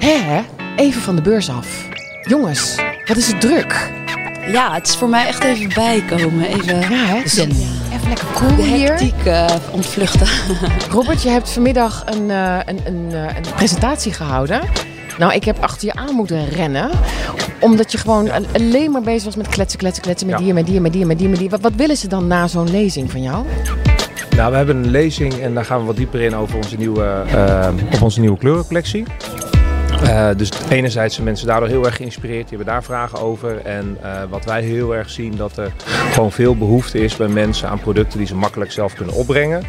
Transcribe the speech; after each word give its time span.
Hè, 0.00 0.16
hè? 0.34 0.40
Even 0.76 1.02
van 1.02 1.16
de 1.16 1.22
beurs 1.22 1.50
af. 1.50 1.88
Jongens, 2.22 2.74
wat 3.06 3.16
is 3.16 3.26
het 3.26 3.40
druk? 3.40 3.90
Ja, 4.52 4.74
het 4.74 4.88
is 4.88 4.96
voor 4.96 5.08
mij 5.08 5.26
echt 5.26 5.44
even 5.44 5.70
bijkomen. 5.74 6.44
Even 6.46 6.78
Ja, 6.80 6.86
hè? 6.86 7.28
zen. 7.28 7.50
Even 7.50 8.08
lekker 8.08 8.26
cool 8.34 8.56
De 8.56 8.62
hier. 8.62 8.88
hectiek 8.88 9.24
eh, 9.24 9.46
ontvluchten. 9.70 10.26
Robert, 10.96 11.22
je 11.22 11.28
hebt 11.28 11.50
vanmiddag 11.50 12.04
een, 12.06 12.30
eh, 12.30 12.58
een, 12.64 12.78
een, 12.84 13.08
eh, 13.12 13.36
een 13.36 13.54
presentatie 13.56 14.12
gehouden. 14.12 14.60
Nou, 15.18 15.32
ik 15.34 15.44
heb 15.44 15.58
achter 15.60 15.86
je 15.86 15.94
aan 15.94 16.14
moeten 16.14 16.48
rennen. 16.48 16.90
Omdat 17.60 17.92
je 17.92 17.98
gewoon 17.98 18.30
al- 18.30 18.44
alleen 18.52 18.90
maar 18.90 19.02
bezig 19.02 19.24
was 19.24 19.36
met 19.36 19.48
kletsen, 19.48 19.78
kletsen, 19.78 20.02
kletsen. 20.02 20.26
Met 20.26 20.36
Ja. 20.38 20.40
die 20.42 20.48
en 20.50 20.54
met 20.56 20.66
die 20.66 20.76
en 20.76 20.82
met 20.82 20.92
die 20.92 21.00
en 21.02 21.06
met 21.08 21.16
die 21.18 21.24
en 21.26 21.30
met 21.32 21.40
die. 21.40 21.50
Wat, 21.50 21.60
wat 21.60 21.72
willen 21.76 21.96
ze 21.96 22.08
dan 22.08 22.26
na 22.26 22.46
zo'n 22.46 22.70
lezing 22.70 23.10
van 23.10 23.22
jou? 23.22 23.44
Nou, 24.36 24.50
we 24.50 24.56
hebben 24.56 24.76
een 24.76 24.90
lezing 24.90 25.34
en 25.40 25.54
daar 25.54 25.64
gaan 25.64 25.78
we 25.80 25.84
wat 25.86 25.96
dieper 25.96 26.20
in 26.20 26.34
over 26.36 26.56
onze 26.56 26.76
nieuwe, 26.76 27.22
op 27.94 28.02
onze 28.02 28.20
nieuwe 28.20 28.38
kleurencollectie. 28.38 29.04
Eh, 30.02 30.28
dus 30.36 30.50
enerzijds 30.68 31.14
zijn 31.14 31.26
mensen 31.26 31.46
daardoor 31.46 31.68
heel 31.68 31.84
erg 31.84 31.96
geïnspireerd, 31.96 32.48
die 32.48 32.56
hebben 32.56 32.74
daar 32.74 32.82
vragen 32.82 33.20
over. 33.20 33.60
En 33.64 33.96
eh, 34.02 34.22
wat 34.28 34.44
wij 34.44 34.62
heel 34.62 34.94
erg 34.94 35.10
zien, 35.10 35.36
dat 35.36 35.56
er 35.56 35.72
gewoon 36.12 36.32
veel 36.32 36.56
behoefte 36.56 36.98
is 36.98 37.16
bij 37.16 37.28
mensen 37.28 37.68
aan 37.68 37.80
producten 37.80 38.18
die 38.18 38.26
ze 38.26 38.34
makkelijk 38.34 38.72
zelf 38.72 38.94
kunnen 38.94 39.14
opbrengen. 39.14 39.62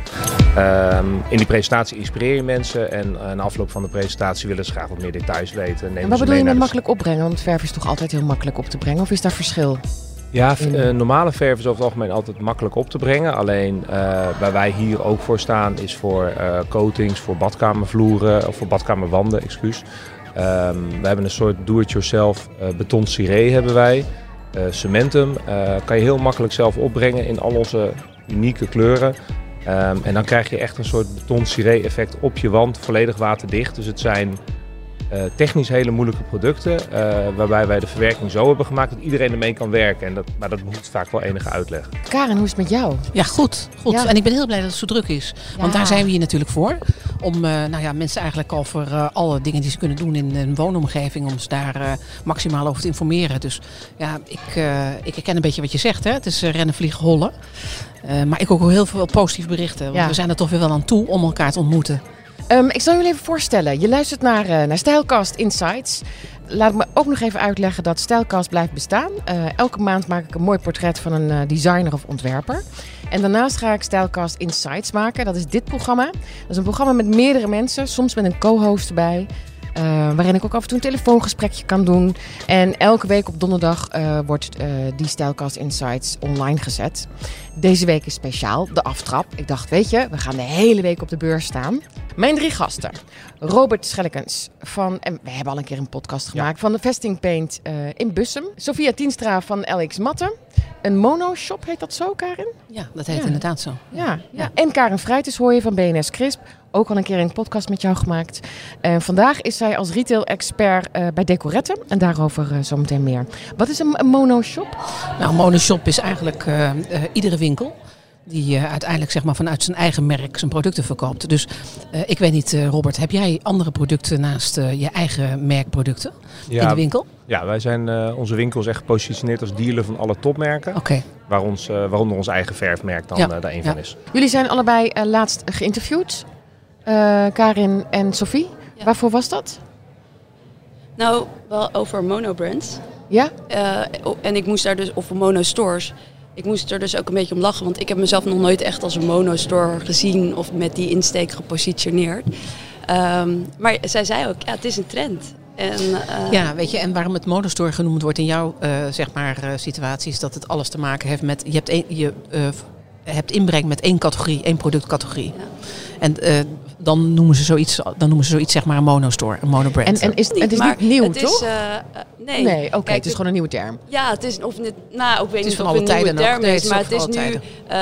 Ehm, 0.55 1.05
in 1.29 1.37
die 1.37 1.45
presentatie 1.45 1.97
inspireer 1.97 2.35
je 2.35 2.43
mensen 2.43 2.91
en 2.91 3.15
eh, 3.21 3.31
na 3.31 3.43
afloop 3.43 3.71
van 3.71 3.81
de 3.81 3.89
presentatie 3.89 4.47
willen 4.47 4.65
ze 4.65 4.71
graag 4.71 4.87
wat 4.87 5.01
meer 5.01 5.11
details 5.11 5.51
weten. 5.53 5.97
En 5.97 6.09
wat 6.09 6.19
bedoel 6.19 6.35
je 6.35 6.43
met 6.43 6.57
makkelijk 6.57 6.87
opbrengen? 6.87 7.23
Want 7.23 7.41
verf 7.41 7.63
is 7.63 7.71
toch 7.71 7.87
altijd 7.87 8.11
heel 8.11 8.23
makkelijk 8.23 8.57
op 8.57 8.65
te 8.65 8.77
brengen? 8.77 9.01
Of 9.01 9.11
is 9.11 9.21
daar 9.21 9.31
verschil? 9.31 9.77
Ja, 10.29 10.55
normale 10.91 11.31
verf 11.31 11.59
is 11.59 11.67
over 11.67 11.83
het 11.83 11.91
algemeen 11.91 12.11
altijd 12.11 12.39
makkelijk 12.39 12.75
op 12.75 12.89
te 12.89 12.97
brengen. 12.97 13.35
Alleen 13.35 13.83
waar 14.39 14.51
wij 14.51 14.69
hier 14.71 15.03
ook 15.03 15.21
voor 15.21 15.39
staan 15.39 15.79
is 15.79 15.95
voor 15.95 16.33
coatings, 16.69 17.19
voor 17.19 17.37
badkamervloeren 17.37 18.47
of 18.47 18.55
voor 18.55 18.67
badkamerwanden, 18.67 19.41
excuus. 19.41 19.83
Ehm, 20.35 20.77
we 21.01 21.07
hebben 21.07 21.25
een 21.25 21.31
soort 21.31 21.55
do-it-yourself 21.65 22.49
eh, 22.59 22.67
beton 22.77 23.07
ciré 23.07 23.49
hebben 23.49 23.73
wij. 23.73 24.05
Eh, 24.53 24.63
cementum 24.69 25.35
eh, 25.45 25.75
kan 25.85 25.97
je 25.97 26.03
heel 26.03 26.17
makkelijk 26.17 26.53
zelf 26.53 26.77
opbrengen 26.77 27.25
in 27.25 27.39
al 27.39 27.55
onze 27.55 27.91
unieke 28.27 28.67
kleuren. 28.67 29.15
Ehm, 29.65 29.97
en 30.03 30.13
dan 30.13 30.23
krijg 30.23 30.49
je 30.49 30.57
echt 30.57 30.77
een 30.77 30.85
soort 30.85 31.15
beton 31.15 31.45
ciré 31.45 31.79
effect 31.83 32.17
op 32.19 32.37
je 32.37 32.49
wand, 32.49 32.77
volledig 32.77 33.17
waterdicht. 33.17 33.75
Dus 33.75 33.85
het 33.85 33.99
zijn 33.99 34.37
technisch 35.35 35.69
hele 35.69 35.91
moeilijke 35.91 36.23
producten, 36.23 36.91
eh, 36.91 37.27
waarbij 37.35 37.67
wij 37.67 37.79
de 37.79 37.87
verwerking 37.87 38.31
zo 38.31 38.47
hebben 38.47 38.65
gemaakt 38.65 38.89
dat 38.91 38.99
iedereen 39.01 39.31
ermee 39.31 39.53
kan 39.53 39.69
werken. 39.69 40.07
En 40.07 40.13
dat, 40.13 40.25
maar 40.39 40.49
dat 40.49 40.59
behoeft 40.63 40.89
vaak 40.89 41.11
wel 41.11 41.21
enige 41.21 41.49
uitleg. 41.49 41.89
Karen, 42.09 42.35
hoe 42.35 42.43
is 42.43 42.49
het 42.49 42.59
met 42.59 42.69
jou? 42.69 42.95
Ja, 43.13 43.23
goed. 43.23 43.67
goed. 43.81 43.91
Ja. 43.93 44.05
En 44.05 44.15
ik 44.15 44.23
ben 44.23 44.33
heel 44.33 44.45
blij 44.45 44.59
dat 44.59 44.67
het 44.69 44.77
zo 44.77 44.85
druk 44.85 45.07
is. 45.07 45.33
Want 45.59 45.73
daar 45.73 45.87
zijn 45.87 46.03
we 46.05 46.09
hier 46.11 46.19
natuurlijk 46.19 46.49
voor. 46.51 46.77
Om 47.21 47.33
eh, 47.35 47.41
nou 47.41 47.77
ja, 47.81 47.93
mensen 47.93 48.19
eigenlijk 48.21 48.53
over 48.53 48.87
eh, 48.93 49.07
alle 49.13 49.41
dingen 49.41 49.61
die 49.61 49.71
ze 49.71 49.77
kunnen 49.77 49.97
doen 49.97 50.15
in 50.15 50.35
een 50.35 50.55
woonomgeving. 50.55 51.31
Om 51.31 51.39
ze 51.39 51.47
daar 51.47 51.75
eh, 51.75 51.91
maximaal 52.23 52.67
over 52.67 52.81
te 52.81 52.87
informeren. 52.87 53.39
Dus 53.39 53.59
ja, 53.97 54.19
ik, 54.25 54.55
eh, 54.55 54.87
ik 55.03 55.15
herken 55.15 55.35
een 55.35 55.41
beetje 55.41 55.61
wat 55.61 55.71
je 55.71 55.77
zegt. 55.77 56.03
Hè? 56.03 56.11
Het 56.11 56.25
is 56.25 56.43
eh, 56.43 56.51
rennen, 56.51 56.75
vliegen, 56.75 57.03
hollen. 57.03 57.31
Eh, 58.05 58.23
maar 58.23 58.41
ik 58.41 58.51
ook 58.51 58.69
heel 58.69 58.85
veel 58.85 59.05
positieve 59.05 59.49
berichten. 59.49 59.85
Want 59.85 59.97
Ja. 59.97 60.07
we 60.07 60.13
zijn 60.13 60.29
er 60.29 60.35
toch 60.35 60.49
weer 60.49 60.59
wel 60.59 60.71
aan 60.71 60.85
toe 60.85 61.07
om 61.07 61.23
elkaar 61.23 61.51
te 61.51 61.59
ontmoeten. 61.59 62.01
Ehm, 62.47 62.69
ik 62.69 62.81
zal 62.81 62.95
jullie 62.95 63.09
even 63.09 63.25
voorstellen. 63.25 63.79
Je 63.79 63.87
luistert 63.89 64.21
naar, 64.21 64.45
eh 64.45 64.67
naar 64.67 64.77
Stijlcast 64.77 65.35
Insights. 65.35 66.01
Laat 66.47 66.71
ik 66.71 66.77
me 66.77 66.85
ook 66.93 67.05
nog 67.05 67.19
even 67.19 67.39
uitleggen 67.39 67.83
dat 67.83 67.99
Stijlcast 67.99 68.49
blijft 68.49 68.73
bestaan. 68.73 69.11
Eh, 69.25 69.57
elke 69.57 69.79
maand 69.79 70.07
maak 70.07 70.23
ik 70.23 70.35
een 70.35 70.41
mooi 70.41 70.57
portret 70.59 70.99
van 70.99 71.13
een 71.13 71.31
eh, 71.31 71.47
designer 71.47 71.93
of 71.93 72.03
ontwerper. 72.07 72.63
En 73.09 73.21
daarnaast 73.21 73.57
ga 73.57 73.73
ik 73.73 73.81
Stijlcast 73.81 74.35
Insights 74.35 74.91
maken. 74.91 75.25
Dat 75.25 75.35
is 75.35 75.45
dit 75.45 75.63
programma. 75.63 76.05
Dat 76.05 76.49
is 76.49 76.57
een 76.57 76.63
programma 76.63 76.93
met 76.93 77.05
meerdere 77.05 77.47
mensen, 77.47 77.87
soms 77.87 78.15
met 78.15 78.25
een 78.25 78.37
co-host 78.37 78.89
erbij. 78.89 79.27
Eh, 79.73 79.83
waarin 80.15 80.35
ik 80.35 80.45
ook 80.45 80.53
af 80.53 80.61
en 80.61 80.67
toe 80.67 80.77
een 80.77 80.83
telefoongesprekje 80.83 81.65
kan 81.65 81.83
doen. 81.85 82.15
En 82.47 82.77
elke 82.77 83.07
week 83.07 83.27
op 83.27 83.39
donderdag 83.39 83.87
eh, 83.87 84.19
wordt 84.25 84.55
eh, 84.55 84.67
die 84.95 85.07
Stijlcast 85.07 85.55
Insights 85.55 86.17
online 86.19 86.57
gezet. 86.57 87.07
Deze 87.55 87.85
week 87.85 88.05
is 88.05 88.13
speciaal, 88.13 88.67
de 88.73 88.83
aftrap. 88.83 89.25
Ik 89.35 89.47
dacht, 89.47 89.69
weet 89.69 89.89
je, 89.89 90.07
we 90.11 90.17
gaan 90.17 90.35
de 90.35 90.41
hele 90.41 90.81
week 90.81 91.01
op 91.01 91.09
de 91.09 91.17
beurs 91.17 91.45
staan. 91.45 91.79
Mijn 92.15 92.35
drie 92.35 92.51
gasten. 92.51 92.91
Robert 93.39 93.85
Schellekens 93.85 94.49
van, 94.59 94.99
en 94.99 95.19
we 95.23 95.29
hebben 95.29 95.53
al 95.53 95.57
een 95.59 95.63
keer 95.65 95.77
een 95.77 95.89
podcast 95.89 96.27
gemaakt, 96.27 96.59
van 96.59 96.71
de 96.71 96.79
Vesting 96.79 97.19
Paint 97.19 97.61
in 97.95 98.13
Bussum. 98.13 98.43
Sophia 98.55 98.91
Tienstra 98.93 99.41
van 99.41 99.59
LX 99.59 99.97
Matten. 99.97 100.31
Een 100.81 100.97
monoshop 100.97 101.65
heet 101.65 101.79
dat 101.79 101.93
zo, 101.93 102.13
Karin? 102.13 102.47
Ja, 102.67 102.87
dat 102.93 103.05
heet 103.07 103.17
Ja. 103.17 103.25
inderdaad 103.25 103.59
zo. 103.59 103.73
Ja, 103.89 104.19
ja. 104.31 104.49
En 104.53 104.71
Karen 104.71 104.99
Vrijtes 104.99 105.37
hoor 105.37 105.53
je 105.53 105.61
van 105.61 105.75
BNS 105.75 106.09
Crisp. 106.09 106.39
Ook 106.71 106.89
al 106.89 106.97
een 106.97 107.03
keer 107.03 107.19
een 107.19 107.31
podcast 107.33 107.69
met 107.69 107.81
jou 107.81 107.95
gemaakt. 107.95 108.39
En 108.81 109.01
vandaag 109.01 109.41
is 109.41 109.57
zij 109.57 109.77
als 109.77 109.91
retail-expert 109.93 110.89
eh, 110.91 111.07
bij 111.13 111.23
Decorette. 111.23 111.77
En 111.87 111.97
daarover 111.97 112.51
eh, 112.51 112.57
zometeen 112.61 113.03
meer. 113.03 113.25
Wat 113.57 113.69
is 113.69 113.79
een, 113.79 113.99
een 113.99 114.07
monoshop? 114.07 114.77
Nou, 115.19 115.33
Monoshop 115.33 115.87
is 115.87 115.99
eigenlijk 115.99 116.45
eh, 116.45 116.69
eh, 116.69 116.75
iedere 117.13 117.37
winkel 117.37 117.75
die 118.23 118.55
eh, 118.57 118.71
uiteindelijk 118.71 119.11
zeg 119.11 119.23
maar, 119.23 119.35
vanuit 119.35 119.63
zijn 119.63 119.77
eigen 119.77 120.05
merk 120.05 120.37
zijn 120.37 120.49
producten 120.51 120.83
verkoopt. 120.83 121.29
Dus 121.29 121.47
eh, 121.91 122.01
ik 122.05 122.19
weet 122.19 122.31
niet, 122.31 122.53
eh, 122.53 122.67
Robert, 122.67 122.97
heb 122.97 123.11
jij 123.11 123.39
andere 123.43 123.71
producten 123.71 124.19
naast 124.21 124.57
eh, 124.57 124.79
je 124.79 124.89
eigen 124.89 125.45
merkproducten 125.45 126.11
in 126.49 126.67
de 126.67 126.75
winkel? 126.75 127.05
ja 127.25 127.45
wij 127.45 127.59
zijn, 127.59 127.89
eh, 127.89 128.17
onze 128.17 128.35
winkel 128.35 128.59
is 128.59 128.65
echt 128.67 128.77
gepositioneerd 128.77 129.41
als 129.41 129.55
dealer 129.55 129.83
van 129.83 129.97
alle 129.99 130.15
topmerken. 130.19 130.75
Oké. 130.75 131.01
Waar 131.27 131.41
ons, 131.41 131.69
eh, 131.69 131.75
waaronder 131.75 132.17
ons 132.17 132.27
eigen 132.27 132.55
verfmerk 132.55 133.07
dan 133.07 133.17
Ja, 133.17 133.27
daar 133.27 133.43
een 133.51 133.55
ja. 133.57 133.63
van 133.63 133.77
is. 133.77 133.97
Jullie 134.13 134.29
zijn 134.29 134.49
allebei 134.49 134.91
laatst 135.05 135.41
geïnterviewd. 135.45 136.25
Eh, 136.91 137.25
Karin 137.33 137.85
en 137.89 138.13
Sophie. 138.13 138.47
Ja. 138.77 138.83
Waarvoor 138.83 139.09
was 139.09 139.29
dat? 139.29 139.59
Nou, 140.95 141.25
wel 141.49 141.73
over 141.73 142.03
monobrands. 142.03 142.77
Ja? 143.07 143.29
Eh, 143.47 143.79
en 144.21 144.35
ik 144.35 144.45
moest 144.45 144.63
daar 144.63 144.75
dus, 144.75 144.93
of 144.93 145.13
monostores. 145.13 145.93
Ik 146.33 146.45
moest 146.45 146.71
er 146.71 146.79
dus 146.79 146.97
ook 146.97 147.07
een 147.07 147.13
beetje 147.13 147.35
om 147.35 147.41
lachen, 147.41 147.63
want 147.63 147.79
ik 147.79 147.89
heb 147.89 147.97
mezelf 147.97 148.25
nog 148.25 148.39
nooit 148.39 148.61
echt 148.61 148.83
als 148.83 148.95
een 148.95 149.05
monostore 149.05 149.79
gezien 149.79 150.35
of 150.35 150.53
met 150.53 150.75
die 150.75 150.89
insteek 150.89 151.31
gepositioneerd. 151.31 152.25
Ehm, 152.85 153.37
maar 153.57 153.77
zij 153.81 154.05
zei 154.05 154.27
ook, 154.27 154.41
ja, 154.45 154.51
het 154.51 154.65
is 154.65 154.77
een 154.77 154.87
trend. 154.87 155.33
En, 155.55 155.77
eh, 156.07 156.31
Ja, 156.31 156.55
weet 156.55 156.71
je, 156.71 156.77
en 156.77 156.93
waarom 156.93 157.13
het 157.13 157.25
monostore 157.25 157.71
genoemd 157.71 158.01
wordt 158.01 158.17
in 158.17 158.25
jouw 158.25 158.55
eh, 158.59 158.71
zeg 158.91 159.13
maar, 159.13 159.43
eh, 159.43 159.49
situatie, 159.55 160.11
is 160.11 160.19
dat 160.19 160.33
het 160.33 160.47
alles 160.47 160.69
te 160.69 160.79
maken 160.79 161.09
heeft 161.09 161.21
met. 161.21 161.43
Je 161.45 161.51
hebt, 161.53 161.69
een, 161.69 161.85
je, 161.87 162.13
eh, 162.29 162.39
hebt 163.03 163.31
inbreng 163.31 163.65
met 163.65 163.81
één 163.81 163.97
categorie, 163.97 164.43
één 164.43 164.57
productcategorie. 164.57 165.33
Ja. 165.37 165.43
En 165.99 166.19
eh, 166.19 166.39
dan 166.83 167.13
noemen 167.13 167.35
ze 167.35 167.43
zoiets, 167.43 167.75
dan 167.75 168.07
noemen 168.07 168.25
ze 168.25 168.31
zoiets 168.31 168.53
zeg 168.53 168.65
maar 168.65 168.77
een 168.77 168.83
monostore, 168.83 169.37
een 169.41 169.49
monobrand. 169.49 169.87
En, 169.87 170.09
en 170.09 170.15
is, 170.15 170.29
niet, 170.29 170.41
het 170.41 170.51
is 170.51 170.57
maar 170.57 170.75
niet 170.79 170.89
nieuw, 170.89 171.03
het 171.03 171.15
is, 171.15 171.21
toch? 171.21 171.41
eh, 171.41 171.75
eh, 171.75 171.81
nee, 172.17 172.43
nee, 172.43 172.75
oké. 172.75 172.91
Het 172.91 173.05
is 173.05 173.11
gewoon 173.11 173.25
een 173.25 173.33
nieuwe 173.33 173.47
term. 173.47 173.79
Ja, 173.87 174.09
het 174.09 174.23
is 174.23 174.41
of 174.41 174.59
net, 174.59 174.73
nou, 174.91 175.25
ik 175.25 175.31
weet 175.31 175.39
is 175.39 175.45
niet 175.45 175.55
van 175.55 175.65
of 175.65 175.79
het 175.79 175.89
een 175.89 175.95
nieuwe 175.95 176.13
term 176.13 176.43
is, 176.43 176.63
is 176.63 176.69
maar 176.69 176.79
het 176.79 176.91
is 176.91 177.05
nu 177.05 177.39
eh, 177.67 177.79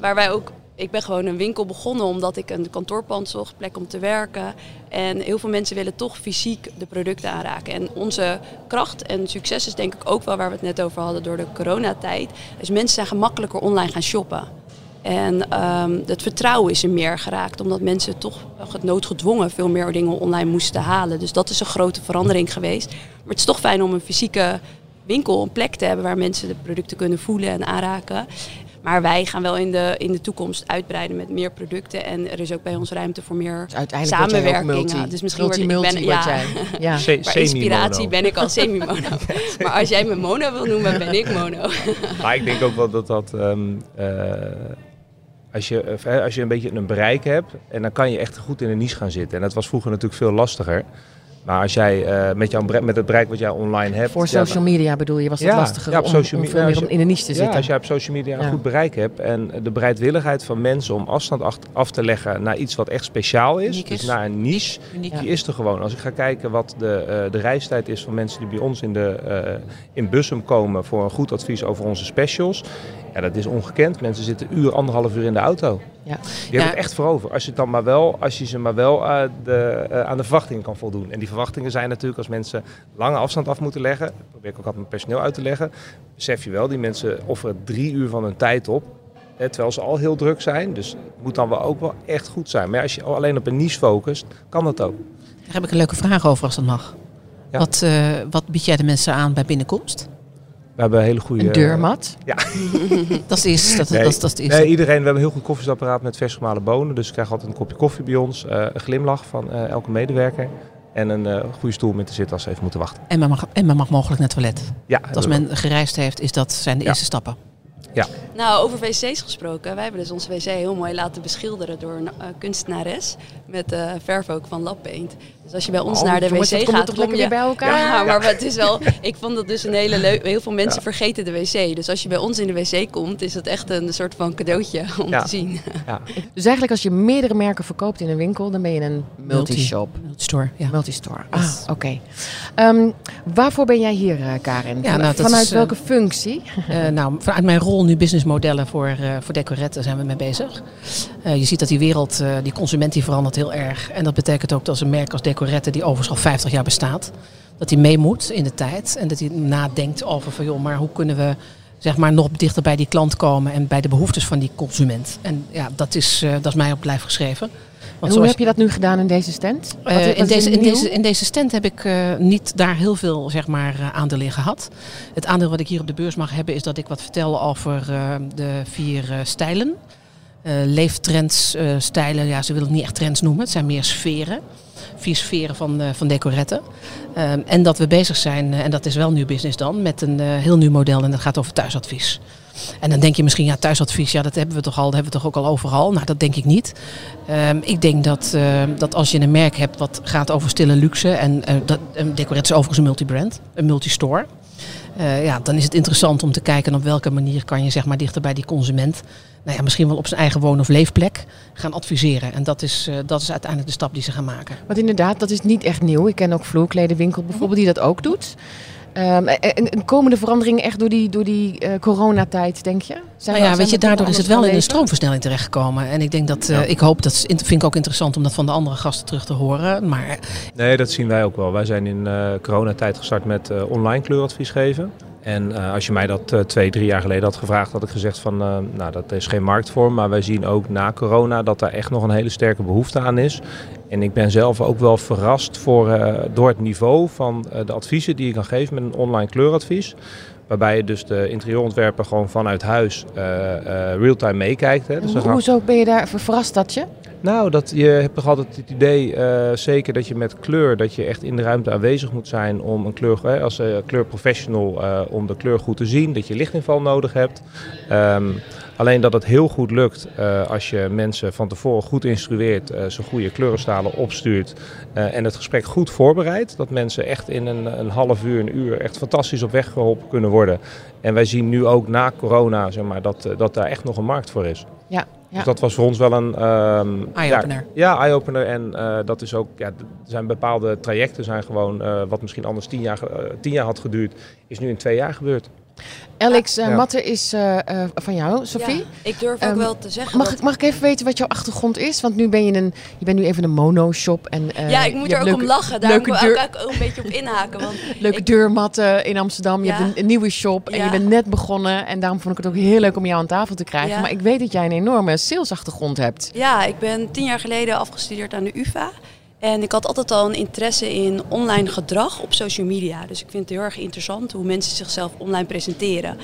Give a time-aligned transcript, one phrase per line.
[0.00, 0.52] waar wij ook.
[0.76, 4.54] Ik ben gewoon een winkel begonnen omdat ik een kantoorpand zocht, plek om te werken.
[4.88, 7.72] En heel veel mensen willen toch fysiek de producten aanraken.
[7.72, 11.02] En onze kracht en succes is denk ik ook wel waar we het net over
[11.02, 12.30] hadden door de coronatijd.
[12.58, 14.48] Dus mensen zijn gemakkelijker online gaan shoppen.
[15.04, 18.44] En ehm, het vertrouwen is er meer geraakt, omdat mensen toch
[18.82, 21.18] noodgedwongen veel meer dingen online moesten halen.
[21.18, 22.88] Dus dat is een grote verandering geweest.
[22.90, 24.60] Maar het is toch fijn om een fysieke
[25.06, 28.26] winkel, een plek te hebben waar mensen de producten kunnen voelen en aanraken.
[28.82, 32.04] Maar wij gaan wel in de, in de toekomst uitbreiden met meer producten.
[32.04, 35.08] En er is ook bij ons ruimte voor meer Dus uiteindelijk multi.
[35.08, 36.24] dus misschien multi, word ik, ben, ja.
[36.26, 36.44] jij.
[36.80, 36.96] Ja.
[36.98, 37.40] Se- Maar semi-mono.
[37.40, 39.08] inspiratie ben ik al semi-mono.
[39.62, 41.68] maar als jij me mono wil noemen, ben ik mono.
[42.22, 43.32] Maar ik denk ook wel dat dat.
[43.34, 43.60] ehm,
[43.94, 44.06] eh,
[45.54, 48.38] als, je, eh, als je een beetje een bereik hebt, en dan kan je echt
[48.38, 49.36] goed in een niche gaan zitten.
[49.36, 50.84] En dat was vroeger natuurlijk veel lastiger.
[51.44, 54.10] Maar als jij eh, met, jouw, met het bereik wat jij online hebt.
[54.10, 56.88] Voor social media bedoel je, was het Ja, lastiger ja, op om, social om om
[56.88, 57.56] in de niche te Ja, zitten.
[57.56, 61.08] als jij op social media een goed bereik hebt en de bereidwilligheid van mensen om
[61.08, 61.42] afstand
[61.72, 64.06] af te leggen naar iets wat echt speciaal is, Uniek dus is.
[64.06, 65.18] naar een niche, Uniek.
[65.18, 65.82] die is er gewoon.
[65.82, 68.82] Als ik ga kijken wat de, eh, de reistijd is van mensen die bij ons
[68.82, 69.54] in, de, eh,
[69.92, 72.64] in Bussum komen voor een goed advies over onze specials,
[73.14, 74.00] ja, dat is ongekend.
[74.00, 75.80] Mensen zitten uur, anderhalf uur in de auto.
[76.02, 76.14] Ja.
[76.16, 76.50] Die Ja.
[76.50, 77.32] hebben het echt voor over.
[77.32, 80.16] Als je, het dan maar wel, als je ze maar wel eh, de, eh, aan
[80.16, 81.12] de verwachtingen kan voldoen.
[81.12, 82.64] En die verwachtingen zijn natuurlijk als mensen
[82.96, 84.06] lange afstand af moeten leggen.
[84.06, 85.72] Dat probeer ik ook altijd mijn personeel uit te leggen.
[86.14, 88.82] Besef je wel, die mensen offeren drie uur van hun tijd op.
[89.36, 90.74] Hè, terwijl ze al heel druk zijn.
[90.74, 92.70] Dus het moet dan wel ook wel echt goed zijn.
[92.70, 94.94] Maar als je alleen op een niche focust, kan dat ook.
[95.44, 96.94] Daar heb ik een leuke vraag over als dat mag.
[97.50, 97.58] Ja.
[97.58, 100.08] Wat, eh, wat bied jij de mensen aan bij binnenkomst?
[100.74, 101.46] We hebben een hele goede...
[101.46, 102.16] Een deurmat.
[103.26, 104.58] Dat is, dat, Nee, dat, dat is het eerste.
[104.60, 104.86] Nee, iedereen.
[104.98, 106.94] We hebben een heel goed koffiezetapparaat met vers gemalen bonen.
[106.94, 108.44] Dus je krijgt altijd een kopje koffie bij ons.
[108.46, 110.48] eh, een glimlach van eh, elke medewerker.
[110.92, 113.02] En een eh, goede stoel met te zitten als ze even moeten wachten.
[113.08, 114.62] En men mag, en men mag mogelijk naar het toilet.
[114.86, 116.88] Ja, Als men gereisd heeft, is dat zijn de Ja.
[116.90, 117.36] eerste stappen.
[118.36, 119.74] Nou, over wc's gesproken.
[119.74, 123.16] Wij hebben dus onze wc heel mooi laten beschilderen door een eh, kunstenares.
[123.46, 125.16] Met eh verf ook van Labpaint.
[125.44, 127.04] Dus als je bij ons Oh, naar de jongens, wc dat komt gaat, toch kom
[127.04, 127.28] lekker je...
[127.28, 127.78] weer bij elkaar?
[127.78, 128.80] Ja, maar het is wel...
[129.00, 130.28] Ik vond dat dus een hele leuke...
[130.28, 130.90] Heel veel mensen Ja.
[130.90, 131.76] vergeten de wc.
[131.76, 134.34] Dus als je bij ons in de wc komt, is het echt een soort van
[134.34, 135.22] cadeautje om Ja.
[135.22, 135.60] te zien.
[135.86, 136.00] Ja.
[136.34, 139.88] Dus eigenlijk als je meerdere merken verkoopt in een winkel, dan ben je een multishop.
[140.02, 140.68] Multistore, ja.
[140.72, 141.20] Multistore.
[141.34, 141.62] Yes.
[141.66, 141.98] Ah, oké.
[142.54, 142.90] Ehm,
[143.34, 144.72] waarvoor ben jij hier, eh, Karin?
[144.74, 146.42] Van- nou, dat Vanuit is, eh, welke functie?
[146.68, 150.62] Eh, nou, vanuit mijn rol nu businessmodellen voor, eh voor decoretten zijn we mee bezig.
[151.22, 153.90] Eh, je ziet dat die wereld, eh, die consument die verandert heel erg.
[153.90, 155.32] En dat betekent ook dat een merk als decoretten,
[155.70, 157.10] die overigens al 50 jaar bestaat,
[157.58, 158.96] dat die mee moet in de tijd.
[158.96, 161.34] En dat hij nadenkt over van joh, maar hoe kunnen we
[161.78, 165.18] zeg maar nog dichter bij die klant komen en bij de behoeftes van die consument.
[165.22, 167.50] En ja, dat is, eh, dat is mij op het lijf geschreven.
[168.00, 169.74] En hoe heb je dat nu gedaan in deze stand?
[169.82, 172.94] Wat- Eh, in, deze, in, deze, in deze stand heb ik eh, niet daar heel
[172.94, 174.68] veel zeg maar, eh, aandeel in gehad.
[175.14, 177.42] Het aandeel wat ik hier op de beurs mag hebben is dat ik wat vertel
[177.42, 177.84] over
[178.34, 179.74] de vier stijlen.
[180.64, 183.40] Leeftrends, stijlen, ja, ze willen het niet echt trends noemen.
[183.42, 184.40] Het zijn meer sferen.
[184.96, 186.60] Vier sferen van, eh, van decoretten.
[187.14, 190.02] Ehm, en dat we bezig zijn, eh, en dat is wel nieuw business dan, met
[190.02, 192.20] een eh, heel nieuw model en dat gaat over thuisadvies.
[192.80, 195.12] En dan denk je misschien, ja, thuisadvies, ja, dat hebben we toch al, dat hebben
[195.12, 195.92] we toch ook al overal.
[195.92, 196.72] Nou, dat denk ik niet.
[197.26, 200.76] Ehm, ik denk dat, eh, dat als je een merk hebt wat gaat over stille
[200.76, 201.78] luxe, en eh dat,
[202.14, 204.26] Decoret is overigens een multibrand, een multistore.
[204.96, 207.84] eh, ja, dan is het interessant om te kijken op welke manier kan je zeg
[207.84, 209.02] maar, dichter bij die consument,
[209.44, 212.32] nou ja, misschien wel op zijn eigen woon- of leefplek, gaan adviseren.
[212.32, 214.56] En dat is, eh, dat is uiteindelijk de stap die ze gaan maken.
[214.66, 216.08] Want inderdaad, dat is niet echt nieuw.
[216.08, 218.34] Ik ken ook vloerkledenwinkel bijvoorbeeld die dat ook doet.
[218.92, 222.82] Ehm, en, en- en komen de veranderingen echt door die, door die eh, coronatijd, denk
[222.82, 222.96] je?
[223.16, 225.88] Zijn Nou ja, weet je, daardoor is het wel in een stroomversnelling terechtgekomen.
[225.88, 226.62] En ik denk dat, eh, Ja.
[226.62, 229.32] ik hoop, dat vind ik ook interessant om dat van de andere gasten terug te
[229.32, 229.88] horen.
[229.88, 230.18] Maar
[230.54, 231.52] Nee, dat zien wij ook wel.
[231.52, 234.92] Wij zijn in eh, coronatijd gestart met eh, online kleuradvies geven.
[235.24, 237.88] En eh, als je mij dat eh, twee, drie jaar geleden had gevraagd, had ik
[237.88, 239.92] gezegd van, eh, nou dat is geen markt voor.
[239.92, 243.18] Maar wij zien ook na corona dat daar echt nog een hele sterke behoefte aan
[243.18, 243.40] is.
[243.88, 245.98] En ik ben zelf ook wel verrast voor,
[246.34, 249.94] door het niveau van de adviezen die je kan geven met een online kleuradvies.
[250.46, 253.04] Waarbij je dus de interieurontwerper gewoon vanuit huis
[253.98, 254.88] real-time meekijkt.
[254.88, 255.00] Hè.
[255.00, 256.84] Dus Hoezo ben je daar ver- verrast dat je?
[257.24, 260.94] Nou, dat, je hebt toch altijd het idee, eh, zeker dat je met kleur, dat
[260.94, 265.00] je echt in de ruimte aanwezig moet zijn om een kleur, als eh, kleurprofessional, eh,
[265.08, 267.42] om de kleur goed te zien, dat je lichtinval nodig hebt.
[267.88, 268.28] Ehm,
[268.76, 270.08] alleen dat het heel goed lukt
[270.48, 274.54] als je mensen van tevoren goed instrueert, ze goede kleurenstalen opstuurt
[274.92, 276.56] en het gesprek goed voorbereidt.
[276.56, 280.08] Dat mensen echt in een, een half uur, een uur echt fantastisch op weg geholpen
[280.08, 280.58] kunnen worden.
[281.00, 284.04] En wij zien nu ook na corona zeg maar, dat, dat daar echt nog een
[284.04, 284.66] markt voor is.
[284.86, 285.06] Ja.
[285.34, 286.34] Dus dat was voor ons wel een...
[286.34, 287.64] ehm, Eye-opener.
[287.72, 288.46] Ja, eye-opener.
[288.46, 289.48] En eh, dat is ook...
[289.56, 289.72] Ja, er
[290.04, 291.82] zijn bepaalde trajecten zijn gewoon...
[291.82, 294.14] eh, wat misschien anders tien jaar, eh, tien jaar had geduurd...
[294.46, 295.50] is nu in twee jaar gebeurd.
[296.18, 296.74] Alex uh, Ja.
[296.74, 298.76] Matter is eh, eh, van jou, Sophie.
[298.76, 300.36] Ja, ik durf ook Ehm, wel te zeggen Mag dat...
[300.38, 302.00] ik, mag ik even weten wat jouw achtergrond is?
[302.00, 304.26] Want nu ben je een, je bent nu even een mono-shop.
[304.26, 305.80] En, eh, ja, ik moet er ook om lachen.
[305.80, 307.60] Daar deur- ik ook een beetje op inhaken.
[307.60, 309.60] Want Leuke ik- deurmatten in Amsterdam.
[309.64, 309.76] Je Ja.
[309.76, 310.84] hebt een, een nieuwe shop en Ja.
[310.84, 311.86] je bent net begonnen.
[311.86, 313.90] En daarom vond ik het ook heel leuk om jou aan tafel te krijgen.
[313.90, 314.00] Ja.
[314.00, 316.30] Maar ik weet dat jij een enorme salesachtergrond hebt.
[316.34, 318.90] Ja, ik ben tien jaar geleden afgestudeerd aan de UvA.
[319.44, 323.06] En ik had altijd al een interesse in online gedrag op social media.
[323.06, 326.18] Dus ik vind het heel erg interessant hoe mensen zichzelf online presenteren.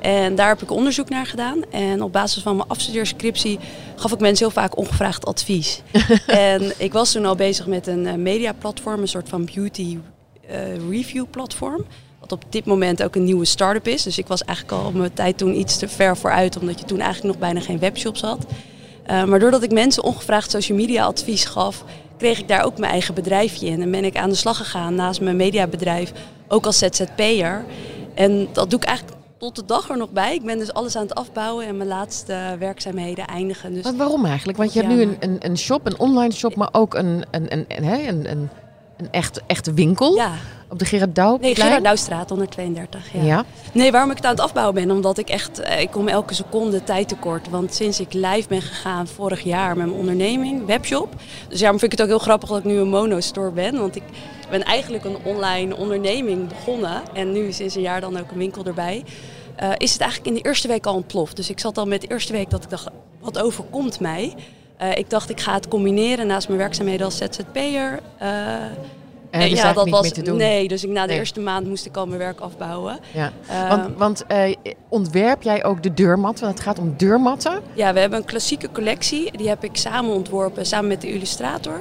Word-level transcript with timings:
En 0.00 0.34
daar 0.34 0.48
heb 0.48 0.62
ik 0.62 0.70
onderzoek 0.70 1.08
naar 1.08 1.26
gedaan. 1.26 1.70
En 1.70 2.02
op 2.02 2.12
basis 2.12 2.42
van 2.42 2.56
mijn 2.56 2.68
afstudeerscriptie 2.68 3.58
gaf 3.96 4.12
ik 4.12 4.18
mensen 4.18 4.46
heel 4.46 4.54
vaak 4.54 4.76
ongevraagd 4.76 5.26
advies. 5.26 5.82
en 6.26 6.72
ik 6.76 6.92
was 6.92 7.12
toen 7.12 7.24
al 7.24 7.34
bezig 7.34 7.66
met 7.66 7.86
een 7.86 8.06
eh, 8.06 8.14
mediaplatform, 8.14 9.00
een 9.00 9.08
soort 9.08 9.28
van 9.28 9.48
beauty 9.54 9.98
eh, 10.48 10.88
review 10.90 11.24
platform. 11.30 11.84
Wat 12.20 12.32
op 12.32 12.44
dit 12.48 12.64
moment 12.64 13.02
ook 13.02 13.14
een 13.14 13.24
nieuwe 13.24 13.44
start-up 13.44 13.88
is. 13.88 14.02
Dus 14.02 14.18
ik 14.18 14.26
was 14.26 14.44
eigenlijk 14.44 14.78
al 14.78 14.86
op 14.86 14.94
mijn 14.94 15.12
tijd 15.12 15.38
toen 15.38 15.58
iets 15.58 15.76
te 15.76 15.88
ver 15.88 16.16
vooruit, 16.16 16.58
omdat 16.58 16.78
je 16.78 16.84
toen 16.84 17.00
eigenlijk 17.00 17.34
nog 17.34 17.44
bijna 17.44 17.60
geen 17.60 17.78
webshops 17.78 18.20
had. 18.20 18.46
Uh, 19.10 19.24
maar 19.24 19.38
doordat 19.38 19.62
ik 19.62 19.72
mensen 19.72 20.02
ongevraagd 20.02 20.50
social 20.50 20.78
media 20.78 21.04
advies 21.04 21.44
gaf, 21.44 21.84
kreeg 22.16 22.38
ik 22.38 22.48
daar 22.48 22.64
ook 22.64 22.78
mijn 22.78 22.92
eigen 22.92 23.14
bedrijfje 23.14 23.66
in. 23.66 23.82
En 23.82 23.90
ben 23.90 24.04
ik 24.04 24.16
aan 24.16 24.30
de 24.30 24.34
slag 24.34 24.56
gegaan 24.56 24.94
naast 24.94 25.20
mijn 25.20 25.36
mediabedrijf, 25.36 26.12
ook 26.48 26.66
als 26.66 26.78
ZZP'er. 26.78 27.64
En 28.14 28.48
dat 28.52 28.70
doe 28.70 28.78
ik 28.78 28.84
eigenlijk 28.86 29.18
tot 29.38 29.56
de 29.56 29.64
dag 29.64 29.90
er 29.90 29.96
nog 29.96 30.10
bij. 30.10 30.34
Ik 30.34 30.44
ben 30.44 30.58
dus 30.58 30.72
alles 30.72 30.96
aan 30.96 31.02
het 31.02 31.14
afbouwen 31.14 31.66
en 31.66 31.76
mijn 31.76 31.88
laatste 31.88 32.56
werkzaamheden 32.58 33.26
eindigen. 33.26 33.74
Dus 33.74 33.84
Maar 33.84 33.96
waarom 33.96 34.24
eigenlijk? 34.24 34.58
Want 34.58 34.72
je 34.72 34.80
hebt 34.80 34.94
nu 34.94 35.02
een, 35.02 35.16
een, 35.20 35.36
een 35.38 35.58
shop, 35.58 35.86
een 35.86 35.98
online 35.98 36.32
shop, 36.32 36.54
maar 36.54 36.68
ook 36.72 36.94
een, 36.94 37.24
een, 37.30 37.52
een, 37.52 37.64
een, 37.68 38.30
een, 38.30 38.50
een 38.96 39.08
echt, 39.10 39.40
echte 39.46 39.72
winkel 39.72 40.14
Ja, 40.16 40.30
op 40.68 40.78
de 40.78 40.84
Gerard 40.84 41.14
Douw. 41.14 41.38
nee, 41.40 41.54
Gerard 41.54 41.84
Douwstraat 41.84 42.28
132. 42.28 43.12
Ja. 43.12 43.22
Ja. 43.22 43.44
Nee, 43.72 43.92
waarom 43.92 44.10
ik 44.10 44.16
het 44.16 44.24
aan 44.24 44.30
het 44.30 44.40
afbouwen 44.40 44.74
ben, 44.74 44.90
omdat 44.90 45.18
ik 45.18 45.28
echt, 45.28 45.58
eh, 45.60 45.80
ik 45.80 45.90
kom 45.90 46.08
elke 46.08 46.34
seconde 46.34 46.84
tijd 46.84 47.08
tekort. 47.08 47.48
Want 47.48 47.74
sinds 47.74 48.00
ik 48.00 48.12
live 48.12 48.48
ben 48.48 48.62
gegaan 48.62 49.06
vorig 49.06 49.40
jaar 49.42 49.76
met 49.76 49.86
mijn 49.86 49.98
onderneming, 49.98 50.66
webshop. 50.66 51.14
Dus 51.48 51.60
ja, 51.60 51.70
maar 51.70 51.78
vind 51.78 51.92
ik 51.92 51.98
het 51.98 52.02
ook 52.08 52.14
heel 52.16 52.24
grappig 52.24 52.48
dat 52.48 52.58
ik 52.58 52.64
nu 52.64 52.76
een 52.78 52.88
monostore 52.88 53.50
ben. 53.50 53.78
Want 53.78 53.96
ik 53.96 54.02
ben 54.50 54.62
eigenlijk 54.62 55.04
een 55.04 55.16
online 55.24 55.76
onderneming 55.76 56.48
begonnen. 56.48 57.02
En 57.12 57.32
nu 57.32 57.52
sinds 57.52 57.74
een 57.74 57.80
jaar 57.82 58.00
dan 58.00 58.18
ook 58.18 58.30
een 58.30 58.38
winkel 58.38 58.64
erbij. 58.64 59.04
eh, 59.56 59.70
is 59.76 59.92
het 59.92 60.00
eigenlijk 60.00 60.30
in 60.36 60.42
de 60.42 60.48
eerste 60.48 60.68
week 60.68 60.86
al 60.86 60.94
ontploft. 60.94 61.36
Dus 61.36 61.50
ik 61.50 61.60
zat 61.60 61.78
al 61.78 61.86
met 61.86 62.00
de 62.00 62.06
eerste 62.06 62.32
week 62.32 62.50
dat 62.50 62.64
ik 62.64 62.70
dacht, 62.70 62.86
wat 63.20 63.38
overkomt 63.38 64.00
mij? 64.00 64.34
Eh, 64.76 64.96
ik 64.98 65.10
dacht, 65.10 65.30
ik 65.30 65.40
ga 65.40 65.54
het 65.54 65.68
combineren 65.68 66.26
naast 66.26 66.46
mijn 66.48 66.58
werkzaamheden 66.60 67.04
als 67.04 67.16
ZZP'er. 67.16 68.00
En 68.18 69.40
en 69.40 69.50
is 69.50 69.60
ja, 69.60 69.72
dat 69.72 69.84
niet 69.84 69.94
was 69.94 70.02
meer 70.02 70.12
te 70.12 70.22
doen. 70.22 70.36
nee. 70.36 70.68
Dus 70.68 70.84
ik, 70.84 70.90
na 70.90 71.02
de 71.02 71.08
Nee. 71.08 71.18
eerste 71.18 71.40
maand 71.40 71.66
moest 71.66 71.86
ik 71.86 71.96
al 71.96 72.06
mijn 72.06 72.18
werk 72.18 72.40
afbouwen. 72.40 72.98
Ja. 73.12 73.32
Want, 73.68 73.96
want 73.96 74.26
eh, 74.26 74.54
ontwerp 74.88 75.42
jij 75.42 75.64
ook 75.64 75.82
de 75.82 75.94
deurmatten? 75.94 76.44
Want 76.44 76.56
het 76.58 76.66
gaat 76.66 76.78
om 76.78 76.94
deurmatten. 76.96 77.60
Ja, 77.72 77.92
we 77.92 78.00
hebben 78.00 78.18
een 78.18 78.24
klassieke 78.24 78.68
collectie. 78.72 79.36
Die 79.36 79.48
heb 79.48 79.64
ik 79.64 79.76
samen 79.76 80.10
ontworpen, 80.14 80.66
samen 80.66 80.88
met 80.88 81.00
de 81.00 81.12
illustrator. 81.12 81.80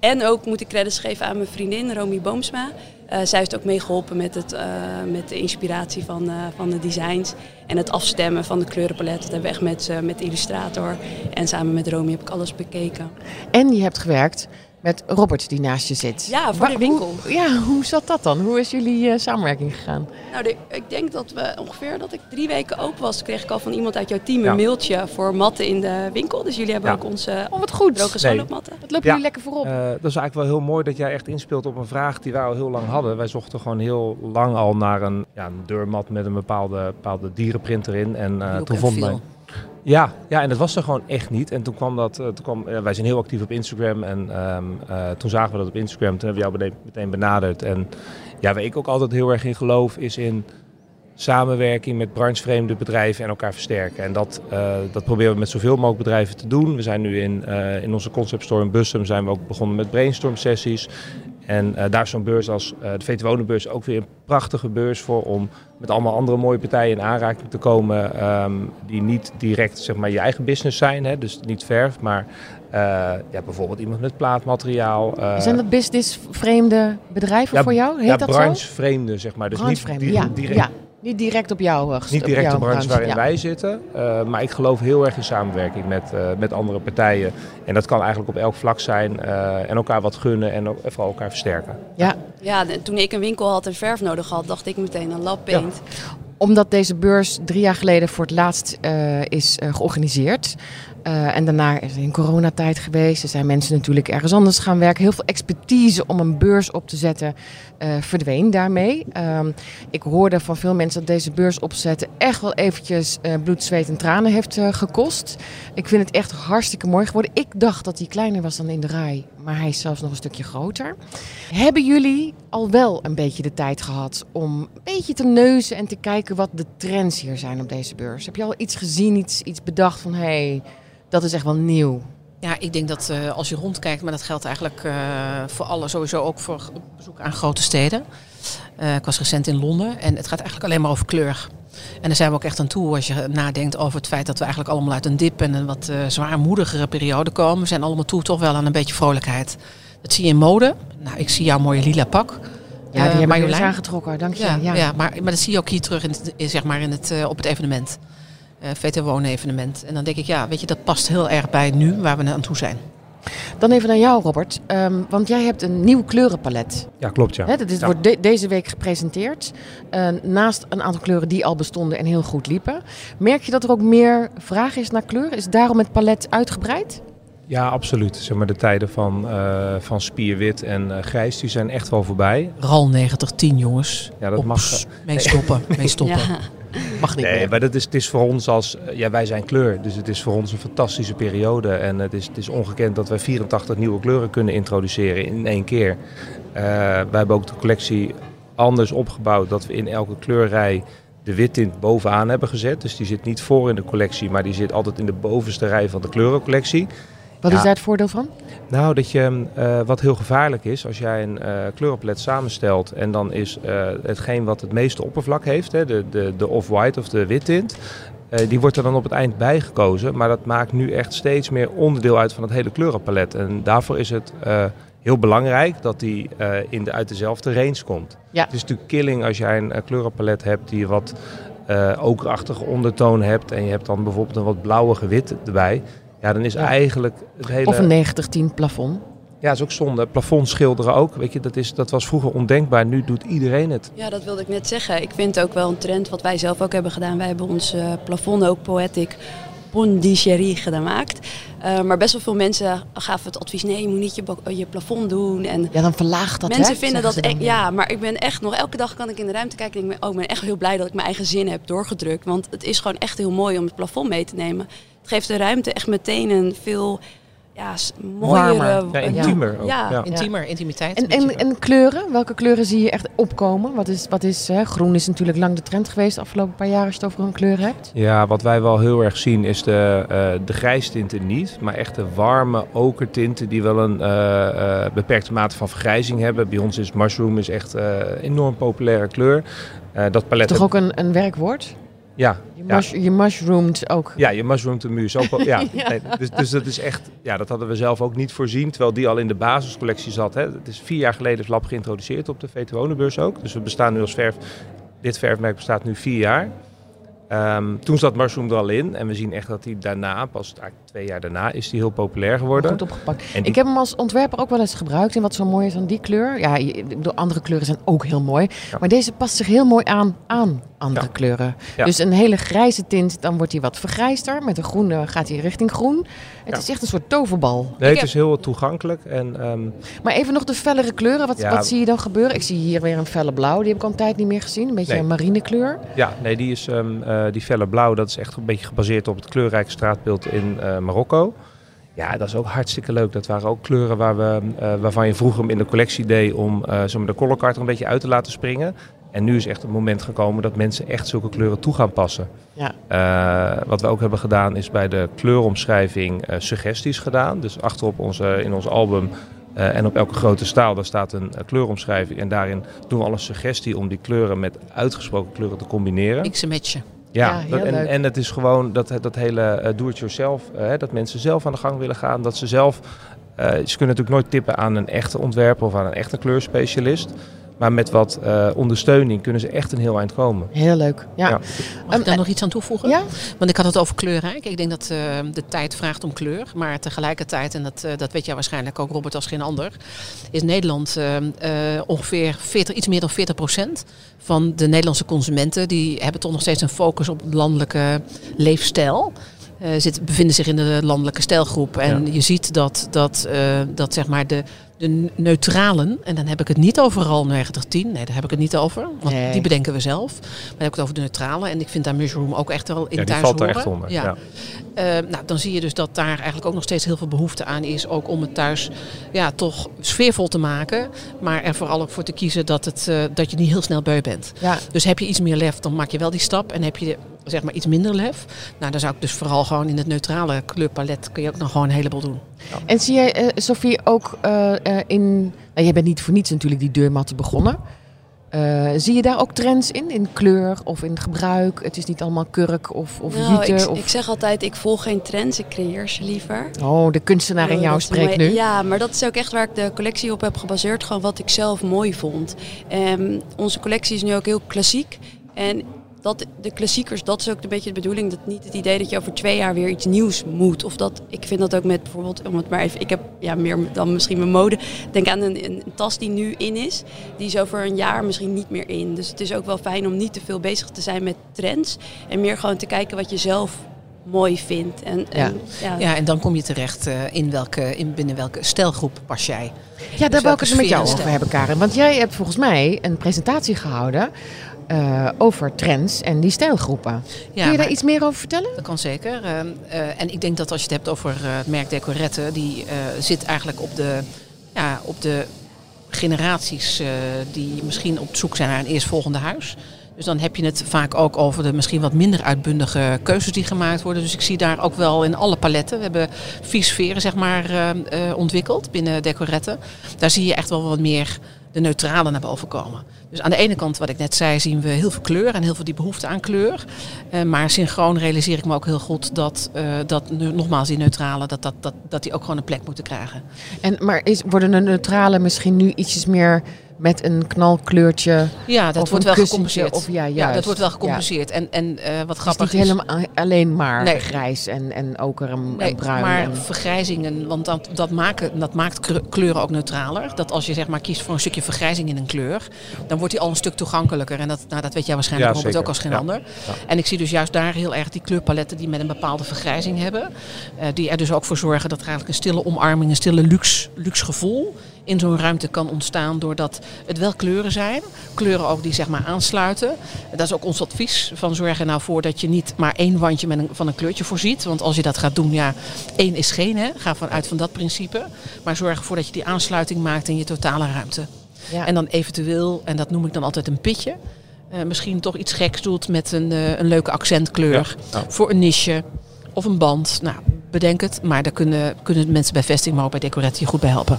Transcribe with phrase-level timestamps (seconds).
[0.00, 2.70] En ook moet ik credits geven aan mijn vriendin Romy Boomsma.
[3.06, 4.64] Eh, zij heeft ook meegeholpen met, het, eh,
[5.10, 7.32] met de inspiratie van, eh, van de designs.
[7.66, 9.22] En het afstemmen van de kleurenpalet.
[9.22, 10.96] Dat hebben met, met illustrator.
[11.34, 13.10] En samen met Romy heb ik alles bekeken.
[13.50, 14.48] En je hebt gewerkt
[14.80, 16.26] met Robert die naast je zit.
[16.30, 17.14] Ja, voor de winkel.
[17.22, 18.40] Hoe, ja, hoe zat dat dan?
[18.40, 20.08] Hoe is jullie eh, samenwerking gegaan?
[20.32, 23.50] Nou, de- ik denk dat we ongeveer dat ik drie weken open was, kreeg ik
[23.50, 24.54] al van iemand uit jouw team een Ja.
[24.54, 26.42] mailtje voor matten in de winkel.
[26.42, 26.96] Dus jullie hebben Ja.
[26.96, 27.94] ook onze Oh, wat goed.
[27.94, 28.36] droge Nee.
[28.38, 28.72] solomatten.
[28.80, 29.14] Wat lopen Ja.
[29.16, 29.64] jullie lekker voorop.
[29.66, 32.32] Eh, dat is eigenlijk wel heel mooi dat jij echt inspeelt op een vraag die
[32.32, 33.16] wij al heel lang hadden.
[33.16, 37.30] Wij zochten gewoon heel lang al naar een, ja, een deurmat met een bepaalde, bepaalde
[37.34, 38.16] dierenprint erin.
[38.16, 39.18] En eh, toen vonden wij...
[39.82, 41.50] Ja, ja, en dat was er gewoon echt niet.
[41.50, 44.02] En toen kwam dat, eh, toen kwam, eh, wij zijn heel actief op Instagram.
[44.02, 46.18] En ehm, eh, toen zagen we dat op Instagram.
[46.18, 47.62] Toen hebben we jou meteen- benaderd.
[47.62, 47.88] En
[48.40, 50.44] ja, waar ik ook altijd heel erg in geloof, is in
[51.14, 54.04] samenwerking met branchevreemde bedrijven en elkaar versterken.
[54.04, 54.40] En dat,
[54.92, 56.76] dat proberen we met zoveel mogelijk bedrijven te doen.
[56.76, 59.76] We zijn nu in, eh, in onze concept store in Bussum zijn we ook begonnen
[59.76, 60.88] met brainstorm sessies.
[61.46, 64.68] En eh, daar is zo'n beurs als eh, de VT Wonenbeurs ook weer een prachtige
[64.68, 68.52] beurs voor om met allemaal andere mooie partijen in aanraking te komen ehm,
[68.86, 72.26] die niet direct zeg maar, je eigen business zijn, hè, dus niet verf, maar
[72.70, 72.80] eh,
[73.30, 75.14] ja, bijvoorbeeld iemand met plaatmateriaal.
[75.38, 77.98] Zijn dat business-vreemde bedrijven ja, voor jou?
[77.98, 78.36] Heet ja, dat zo?
[78.40, 79.50] branchevreemde, zeg maar.
[79.50, 80.70] Dus niet, di- ja, direct, ja.
[81.02, 83.14] Niet direct op jou uh, niet direct de branche waarin ja.
[83.14, 83.80] wij zitten.
[83.94, 87.32] eh, maar ik geloof heel erg in samenwerking met, eh, met andere partijen.
[87.64, 89.20] En dat kan eigenlijk op elk vlak zijn.
[89.20, 91.78] eh, en elkaar wat gunnen en ook, vooral elkaar versterken.
[91.94, 95.22] Ja, Ja, toen ik een winkel had en verf nodig had, dacht ik meteen aan
[95.22, 95.80] lab paint.
[96.36, 100.54] omdat deze beurs drie jaar geleden voor het laatst eh, is eh, georganiseerd.
[101.02, 103.22] Eh, en daarna is er een coronatijd geweest.
[103.22, 105.02] Er zijn mensen natuurlijk ergens anders gaan werken.
[105.02, 107.34] Heel veel expertise om een beurs op te zetten
[107.78, 109.06] eh, verdween daarmee.
[109.12, 109.50] Ehm,
[109.90, 113.88] ik hoorde van veel mensen dat deze beurs opzetten echt wel eventjes eh, bloed, zweet
[113.88, 115.36] en tranen heeft gekost.
[115.74, 117.30] Ik vind het echt hartstikke mooi geworden.
[117.34, 120.10] Ik dacht dat hij kleiner was dan in de rij, maar hij is zelfs nog
[120.10, 120.96] een stukje groter.
[121.54, 125.86] Hebben jullie al wel een beetje de tijd gehad om een beetje te neuzen en
[125.86, 128.26] te kijken wat de trends hier zijn op deze beurs?
[128.26, 130.62] Heb je al iets gezien, iets, iets bedacht van hé, hey,
[131.10, 132.02] dat is echt wel nieuw?
[132.40, 134.92] Ja, ik denk dat eh, als je rondkijkt, maar dat geldt eigenlijk eh,
[135.46, 138.04] voor alle, sowieso ook voor bezoek aan grote steden.
[138.76, 141.48] Eh, ik was recent in Londen en het gaat eigenlijk alleen maar over kleur.
[141.94, 144.38] En daar zijn we ook echt aan toe als je nadenkt over het feit dat
[144.38, 147.60] we eigenlijk allemaal uit een dip en een wat zwaarmoedigere periode komen.
[147.60, 149.56] We zijn allemaal toe toch wel aan een beetje vrolijkheid.
[150.02, 150.74] Dat zie je in mode.
[150.98, 152.38] Nou, ik zie jouw mooie lila pak.
[152.92, 153.54] Ja, die Marjolein.
[153.54, 154.44] eens aangetrokken, dank je.
[154.44, 154.92] Ja, Ja, ja.
[154.96, 157.36] maar, maar dat zie je ook hier terug in het, zeg maar in het, op
[157.36, 157.98] het evenement.
[158.60, 159.84] Eh VT Wonen evenement.
[159.86, 162.30] En dan denk ik, ja, weet je, dat past heel erg bij nu waar we
[162.32, 162.76] aan toe zijn.
[163.58, 164.60] Dan even naar jou, Robert.
[164.66, 166.88] Ehm, want jij hebt een nieuw kleurenpalet.
[166.98, 167.46] Ja, klopt ja.
[167.46, 167.86] Hè, dat is, Ja.
[167.86, 169.52] wordt de- deze week gepresenteerd.
[169.90, 172.82] Eh, naast een aantal kleuren die al bestonden en heel goed liepen.
[173.18, 175.32] Merk je dat er ook meer vraag is naar kleur?
[175.36, 177.02] Is daarom het palet uitgebreid?
[177.46, 178.16] Ja, absoluut.
[178.16, 182.02] Zeg maar, de tijden van, eh, van spierwit en eh, grijs die zijn echt wel
[182.02, 182.52] voorbij.
[182.58, 184.10] RAL 9010, jongens.
[184.20, 184.70] Ja, dat Op, mag.
[185.06, 186.18] Mee stoppen, mee stoppen.
[186.18, 186.38] Ja.
[187.00, 187.48] Mag niet Nee, meer.
[187.48, 188.76] maar dat is, het is voor ons als...
[188.78, 191.72] eh, Ja, wij zijn kleur, dus het is voor ons een fantastische periode.
[191.72, 195.64] En het is, het is ongekend dat wij 84 nieuwe kleuren kunnen introduceren in één
[195.64, 195.96] keer.
[196.52, 198.14] Eh, wij hebben ook de collectie
[198.54, 200.82] anders opgebouwd dat we in elke kleurrij
[201.24, 202.80] de wittint bovenaan hebben gezet.
[202.80, 205.66] Dus die zit niet voor in de collectie, maar die zit altijd in de bovenste
[205.66, 206.86] rij van de kleurencollectie.
[207.40, 208.28] Wat is daar het voordeel van?
[208.68, 211.38] Nou, dat je, eh, wat heel gevaarlijk is, als jij een
[211.74, 216.32] kleurenpalet samenstelt en dan is eh, hetgeen wat het meeste oppervlak heeft, hè, de, de,
[216.36, 217.76] de off-white of de wittint,
[218.28, 220.16] eh, die wordt er dan op het eind bijgekozen.
[220.16, 223.34] Maar dat maakt nu echt steeds meer onderdeel uit van het hele kleurenpalet.
[223.34, 224.32] En daarvoor is het
[225.02, 226.30] heel belangrijk dat die
[226.68, 228.16] in de, uit dezelfde range komt.
[228.30, 228.44] Ja.
[228.44, 231.14] Het is natuurlijk killing als jij een kleurenpalet hebt die wat
[232.00, 235.82] okerachtige ondertoon hebt en je hebt dan bijvoorbeeld een wat blauwige wit erbij.
[236.20, 236.66] Ja, dan is Ja.
[236.66, 237.66] eigenlijk het hele...
[237.66, 239.00] Of een 90-10 plafond?
[239.40, 240.06] Ja, dat is ook zonde.
[240.06, 241.14] Plafond schilderen ook.
[241.14, 242.86] Weet je, dat, is, dat was vroeger ondenkbaar.
[242.86, 243.90] Nu doet iedereen het.
[243.94, 245.02] Ja, dat wilde ik net zeggen.
[245.02, 247.18] Ik vind het ook wel een trend wat wij zelf ook hebben gedaan.
[247.18, 249.16] Wij hebben ons eh, plafond ook poetic
[249.70, 251.28] bondichérie gemaakt.
[251.64, 254.66] Uh, maar best wel veel mensen gaven het advies: nee, je moet niet je, je
[254.66, 255.44] plafond doen.
[255.44, 256.50] En ja, dan verlaagt dat.
[256.50, 257.18] Mensen hè, vinden dat.
[257.20, 257.40] dan.
[257.40, 259.80] ja, maar ik ben echt nog elke dag kan ik in de ruimte kijken.
[259.80, 261.66] En ik ben, oh, ik ben echt heel blij dat ik mijn eigen zin heb
[261.66, 262.24] doorgedrukt.
[262.24, 264.68] Want het is gewoon echt heel mooi om het plafond mee te nemen.
[265.10, 267.00] Geeft de ruimte echt meteen een veel
[267.52, 267.74] ja,
[268.18, 268.56] mooiere.
[268.56, 269.00] Warmer.
[269.00, 269.66] Ja, intiemer ook.
[269.66, 269.90] Ja.
[269.90, 270.04] Ja.
[270.04, 271.02] Intiemer, intimiteit.
[271.02, 273.74] En, en, en kleuren, welke kleuren zie je echt opkomen?
[273.74, 276.66] Wat is, wat is hè, groen is natuurlijk lang de trend geweest de afgelopen paar
[276.66, 277.90] jaar als je het over een kleur hebt.
[277.94, 281.94] Ja, wat wij wel heel erg zien is de, eh de grijstinten niet, maar echt
[281.94, 286.48] de warme okertinten die wel een eh, eh, beperkte mate van vergrijzing hebben.
[286.48, 289.42] Bij ons is mushroom is echt een enorm populaire kleur.
[289.92, 291.74] Eh, dat palet Toch heb- ook een, een werkwoord?
[292.20, 292.74] Ja, Je, ja.
[292.74, 294.12] mush, je mushroomt ook.
[294.16, 295.12] Ja, je mushroom de muur.
[295.44, 295.62] Ja.
[295.88, 298.92] Nee, dus, dus dat is echt, ja, dat hadden we zelf ook niet voorzien, terwijl
[298.92, 300.34] die al in de basiscollectie zat.
[300.34, 300.42] Hè.
[300.42, 303.42] Het is vier jaar geleden is Lab geïntroduceerd op de VTO-beurs ook.
[303.42, 304.36] Dus we bestaan nu als verf,
[305.00, 306.48] dit verfmerk bestaat nu vier jaar.
[307.30, 310.54] Ehm, toen zat mushroom er al in en we zien echt dat die daarna, pas
[310.84, 312.70] twee jaar daarna, is die heel populair geworden.
[312.70, 313.22] Goed opgepakt.
[313.34, 315.16] En Ik heb hem als ontwerper ook wel eens gebruikt.
[315.16, 316.38] En wat zo mooi is aan die kleur.
[316.38, 318.46] Ja, ik bedoel, andere kleuren zijn ook heel mooi.
[318.70, 318.76] Ja.
[318.80, 321.12] Maar deze past zich heel mooi aan aan andere Ja.
[321.12, 321.54] kleuren.
[321.76, 321.84] Ja.
[321.84, 324.42] Dus een hele grijze tint, dan wordt hij wat vergrijster.
[324.42, 326.06] Met een groene gaat hij richting groen.
[326.44, 327.62] Het is echt een soort toverbal.
[327.62, 329.04] Nee, Ik het heb- is heel toegankelijk.
[329.04, 329.60] En, ehm,
[330.02, 331.26] Maar even nog de fellere kleuren.
[331.26, 332.34] Wat, wat zie je dan gebeuren?
[332.34, 333.58] Ik zie hier weer een felle blauw.
[333.58, 334.68] Die heb ik al een tijd niet meer gezien.
[334.68, 335.00] Een beetje Nee.
[335.02, 335.78] een marine kleur.
[335.94, 339.08] ja, nee, die, is, ehm, eh, die felle blauw, dat is echt een beetje gebaseerd
[339.08, 341.34] op het kleurrijke straatbeeld in eh, Marokko.
[341.94, 343.12] Ja, dat is ook hartstikke leuk.
[343.12, 346.32] Dat waren ook kleuren waar we, eh, waarvan je vroeger hem in de collectie deed
[346.32, 348.74] om eh maar, de color card er een beetje uit te laten springen.
[349.10, 352.28] En nu is echt het moment gekomen dat mensen echt zulke kleuren toe gaan passen.
[352.52, 352.72] Ja.
[352.86, 357.40] Eh, wat we ook hebben gedaan is bij de kleuromschrijving eh, suggesties gedaan.
[357.40, 359.10] Dus achterop onze, in ons album
[359.54, 362.20] eh, en op elke grote staal daar staat een eh, kleuromschrijving.
[362.20, 366.30] En daarin doen we al een suggestie om die kleuren met uitgesproken kleuren te combineren.
[366.30, 366.82] X matchen.
[367.12, 367.86] Ja, dat- en, leuk.
[367.88, 371.58] en het is gewoon dat, dat hele eh, do-it-yourself, eh, dat mensen zelf aan de
[371.58, 372.22] gang willen gaan.
[372.22, 372.80] Dat ze zelf,
[373.34, 377.10] eh, ze kunnen natuurlijk nooit tippen aan een echte ontwerper of aan een echte kleurspecialist.
[377.60, 380.48] Maar met wat eh, ondersteuning kunnen ze echt een heel eind komen.
[380.50, 381.06] Heel leuk.
[381.16, 381.28] Ja.
[381.28, 381.38] Ja.
[381.38, 381.44] Mag
[381.86, 382.88] ik Ehm, daar nog iets aan toevoegen?
[382.88, 383.02] ja?
[383.38, 384.44] Want ik had het over kleurrijk.
[384.46, 384.98] Ik denk dat eh,
[385.32, 386.52] de tijd vraagt om kleur.
[386.54, 389.72] Maar tegelijkertijd, en dat, eh, dat weet jij waarschijnlijk ook Robert als geen ander,
[390.30, 391.16] is Nederland eh,
[391.76, 393.84] eh, ongeveer 40, iets meer dan 40 procent
[394.18, 395.68] van de Nederlandse consumenten.
[395.68, 398.00] Die hebben toch nog steeds een focus op landelijke
[398.36, 399.12] leefstijl.
[399.58, 401.76] Eh zit, bevinden zich in de landelijke stijlgroep.
[401.76, 402.12] En Ja.
[402.12, 404.42] je ziet dat, dat, eh, dat zeg maar de,
[404.80, 407.30] de neutralen, en dan heb ik het niet overal 90-10,
[407.70, 408.82] nee, daar heb ik het niet over.
[409.00, 409.32] Want Nee.
[409.32, 410.20] die bedenken we zelf.
[410.20, 411.50] Maar dan heb ik het over de neutralen.
[411.50, 413.56] En ik vind daar Mushroom ook echt wel in Ja, die thuis valt er horen.
[413.56, 413.90] echt onder.
[413.90, 414.02] Ja.
[414.02, 414.16] Ja.
[414.74, 417.44] Eh, nou, dan zie je dus dat daar eigenlijk ook nog steeds heel veel behoefte
[417.44, 417.86] aan is.
[417.86, 418.70] Ook om het thuis
[419.12, 420.88] ja, toch sfeervol te maken.
[421.20, 423.82] Maar er vooral ook voor te kiezen dat, het, eh, dat je niet heel snel
[423.82, 424.32] beu bent.
[424.40, 424.58] ja.
[424.72, 426.52] Dus heb je iets meer lef, dan maak je wel die stap.
[426.52, 426.96] En heb je
[427.30, 428.26] zeg maar iets minder lef.
[428.58, 431.50] Nou, dan zou ik dus vooral gewoon in het neutrale kleurpalet kun je ook nog
[431.50, 432.18] gewoon een heleboel doen.
[432.66, 435.20] En zie jij, eh, Sophie, ook eh, eh, in...
[435.54, 437.58] Nou, jij bent niet voor niets natuurlijk die deurmatten begonnen.
[438.30, 439.90] Eh, zie je daar ook trends in?
[439.90, 441.60] In kleur of in gebruik?
[441.62, 443.62] Het is niet allemaal kurk of, of Nou, jute?
[443.62, 443.78] ik, of...
[443.78, 446.50] ik zeg altijd, ik volg geen trends, ik creëer ze liever.
[446.62, 448.28] Oh, de kunstenaar in Oh, jou spreekt mooi.
[448.28, 448.34] nu.
[448.34, 450.84] Ja, maar dat is ook echt waar ik de collectie op heb gebaseerd.
[450.84, 452.34] Gewoon wat ik zelf mooi vond.
[452.68, 454.98] En onze collectie is nu ook heel klassiek.
[455.34, 455.62] En
[456.00, 458.10] dat, de klassiekers, dat is ook een beetje de bedoeling.
[458.10, 460.64] Dat niet het idee dat je over twee jaar weer iets nieuws moet.
[460.64, 463.34] Of dat, ik vind dat ook met bijvoorbeeld, om het maar even, ik heb ja,
[463.34, 464.58] meer dan misschien mijn mode.
[464.90, 466.82] Denk aan een, een, tas die nu in is.
[467.16, 468.94] Die is over een jaar misschien niet meer in.
[468.94, 471.76] Dus het is ook wel fijn om niet te veel bezig te zijn met trends.
[472.08, 473.58] En meer gewoon te kijken wat je zelf
[474.02, 474.82] mooi vindt.
[474.82, 475.76] En, en, ja.
[475.78, 479.52] Ja, en dan kom je terecht eh, in, welke, in binnen welke stijlgroep pas jij.
[479.90, 481.58] Ja, daar Dus wil ik het met jou over en hebben, Karen.
[481.58, 484.10] Want jij hebt volgens mij een presentatie gehouden
[484.70, 487.02] eh, over trends en die stijlgroepen.
[487.32, 488.50] Ja, Kun je daar iets meer over vertellen?
[488.54, 489.24] Dat kan zeker.
[489.24, 492.30] Eh, eh, en ik denk dat als je het hebt over eh, het merk Decorette,
[492.32, 492.64] die
[492.98, 493.98] zit eigenlijk op de,
[494.54, 495.26] ja, op de
[495.88, 496.82] generaties
[497.32, 499.56] die misschien op zoek zijn naar een eerstvolgende huis.
[499.96, 503.44] Dus dan heb je het vaak ook over de misschien wat minder uitbundige keuzes die
[503.44, 504.02] gemaakt worden.
[504.02, 505.76] Dus ik zie daar ook wel in alle paletten.
[505.76, 506.08] We hebben
[506.42, 507.74] vier sferen zeg maar,
[508.16, 509.58] ontwikkeld binnen Decorette.
[509.98, 511.18] Daar zie je echt wel wat meer
[511.52, 512.84] de neutrale naar boven komen.
[513.10, 515.42] Dus aan de ene kant, wat ik net zei, zien we heel veel kleur en
[515.42, 516.64] heel veel die behoefte aan kleur.
[517.10, 521.26] Eh, maar synchroon realiseer ik me ook heel goed dat, eh, dat nogmaals die neutrale,
[521.26, 523.22] dat, dat, dat, dat die ook gewoon een plek moeten krijgen.
[523.60, 526.42] En, maar is, worden de neutrale misschien nu ietsjes meer
[526.80, 528.26] met een knalkleurtje.
[528.46, 529.74] Ja, dat Of wordt wel gecompenseerd.
[529.74, 531.30] of ja, ja, dat wordt wel gecompenseerd.
[531.30, 533.98] En, en eh, wat Het is grappig niet helemaal alleen maar Nee.
[533.98, 536.00] grijs en, en oker en, Nee, en bruin.
[536.02, 540.12] maar en- vergrijzingen, want dat, dat, maken, dat maakt kleuren ook neutraler.
[540.14, 542.48] Dat als je zeg maar kiest voor een stukje vergrijzing in een kleur,
[542.86, 544.20] dan wordt die al een stuk toegankelijker.
[544.20, 545.98] En dat, nou, dat weet jij waarschijnlijk Ja, ook als geen Ja.
[545.98, 546.14] ander.
[546.14, 546.52] Ja.
[546.66, 549.78] En ik zie dus juist daar heel erg die kleurpaletten die met een bepaalde vergrijzing
[549.78, 550.08] hebben.
[550.58, 553.22] eh, die er dus ook voor zorgen dat er eigenlijk een stille omarming, een stille
[553.22, 554.56] luxe, luxe gevoel
[554.90, 556.18] in zo'n ruimte kan ontstaan.
[556.18, 557.82] Doordat het wel kleuren zijn.
[558.14, 559.74] Kleuren ook die zeg maar aansluiten.
[560.10, 561.12] Dat is ook ons advies.
[561.14, 563.74] Van zorg er nou voor dat je niet maar één wandje met een, van een
[563.74, 564.44] kleurtje voorziet.
[564.44, 565.54] Want als je dat gaat doen, ja,
[565.96, 566.56] één is geen.
[566.56, 566.70] Hè.
[566.76, 568.06] Ga vanuit van dat principe.
[568.44, 571.06] Maar zorg ervoor dat je die aansluiting maakt in je totale ruimte.
[571.50, 571.66] ja.
[571.66, 573.94] En dan eventueel, en dat noem ik dan altijd een pitje.
[574.50, 577.76] eh, misschien toch iets geks doet met een, eh, een leuke accentkleur.
[577.92, 578.04] Ja.
[578.08, 578.82] Voor een niche
[579.32, 579.98] of een band.
[580.02, 580.16] Nou,
[580.50, 581.00] bedenk het.
[581.02, 583.98] Maar daar kunnen, kunnen mensen bij vesting, maar ook bij decoratie goed bij helpen.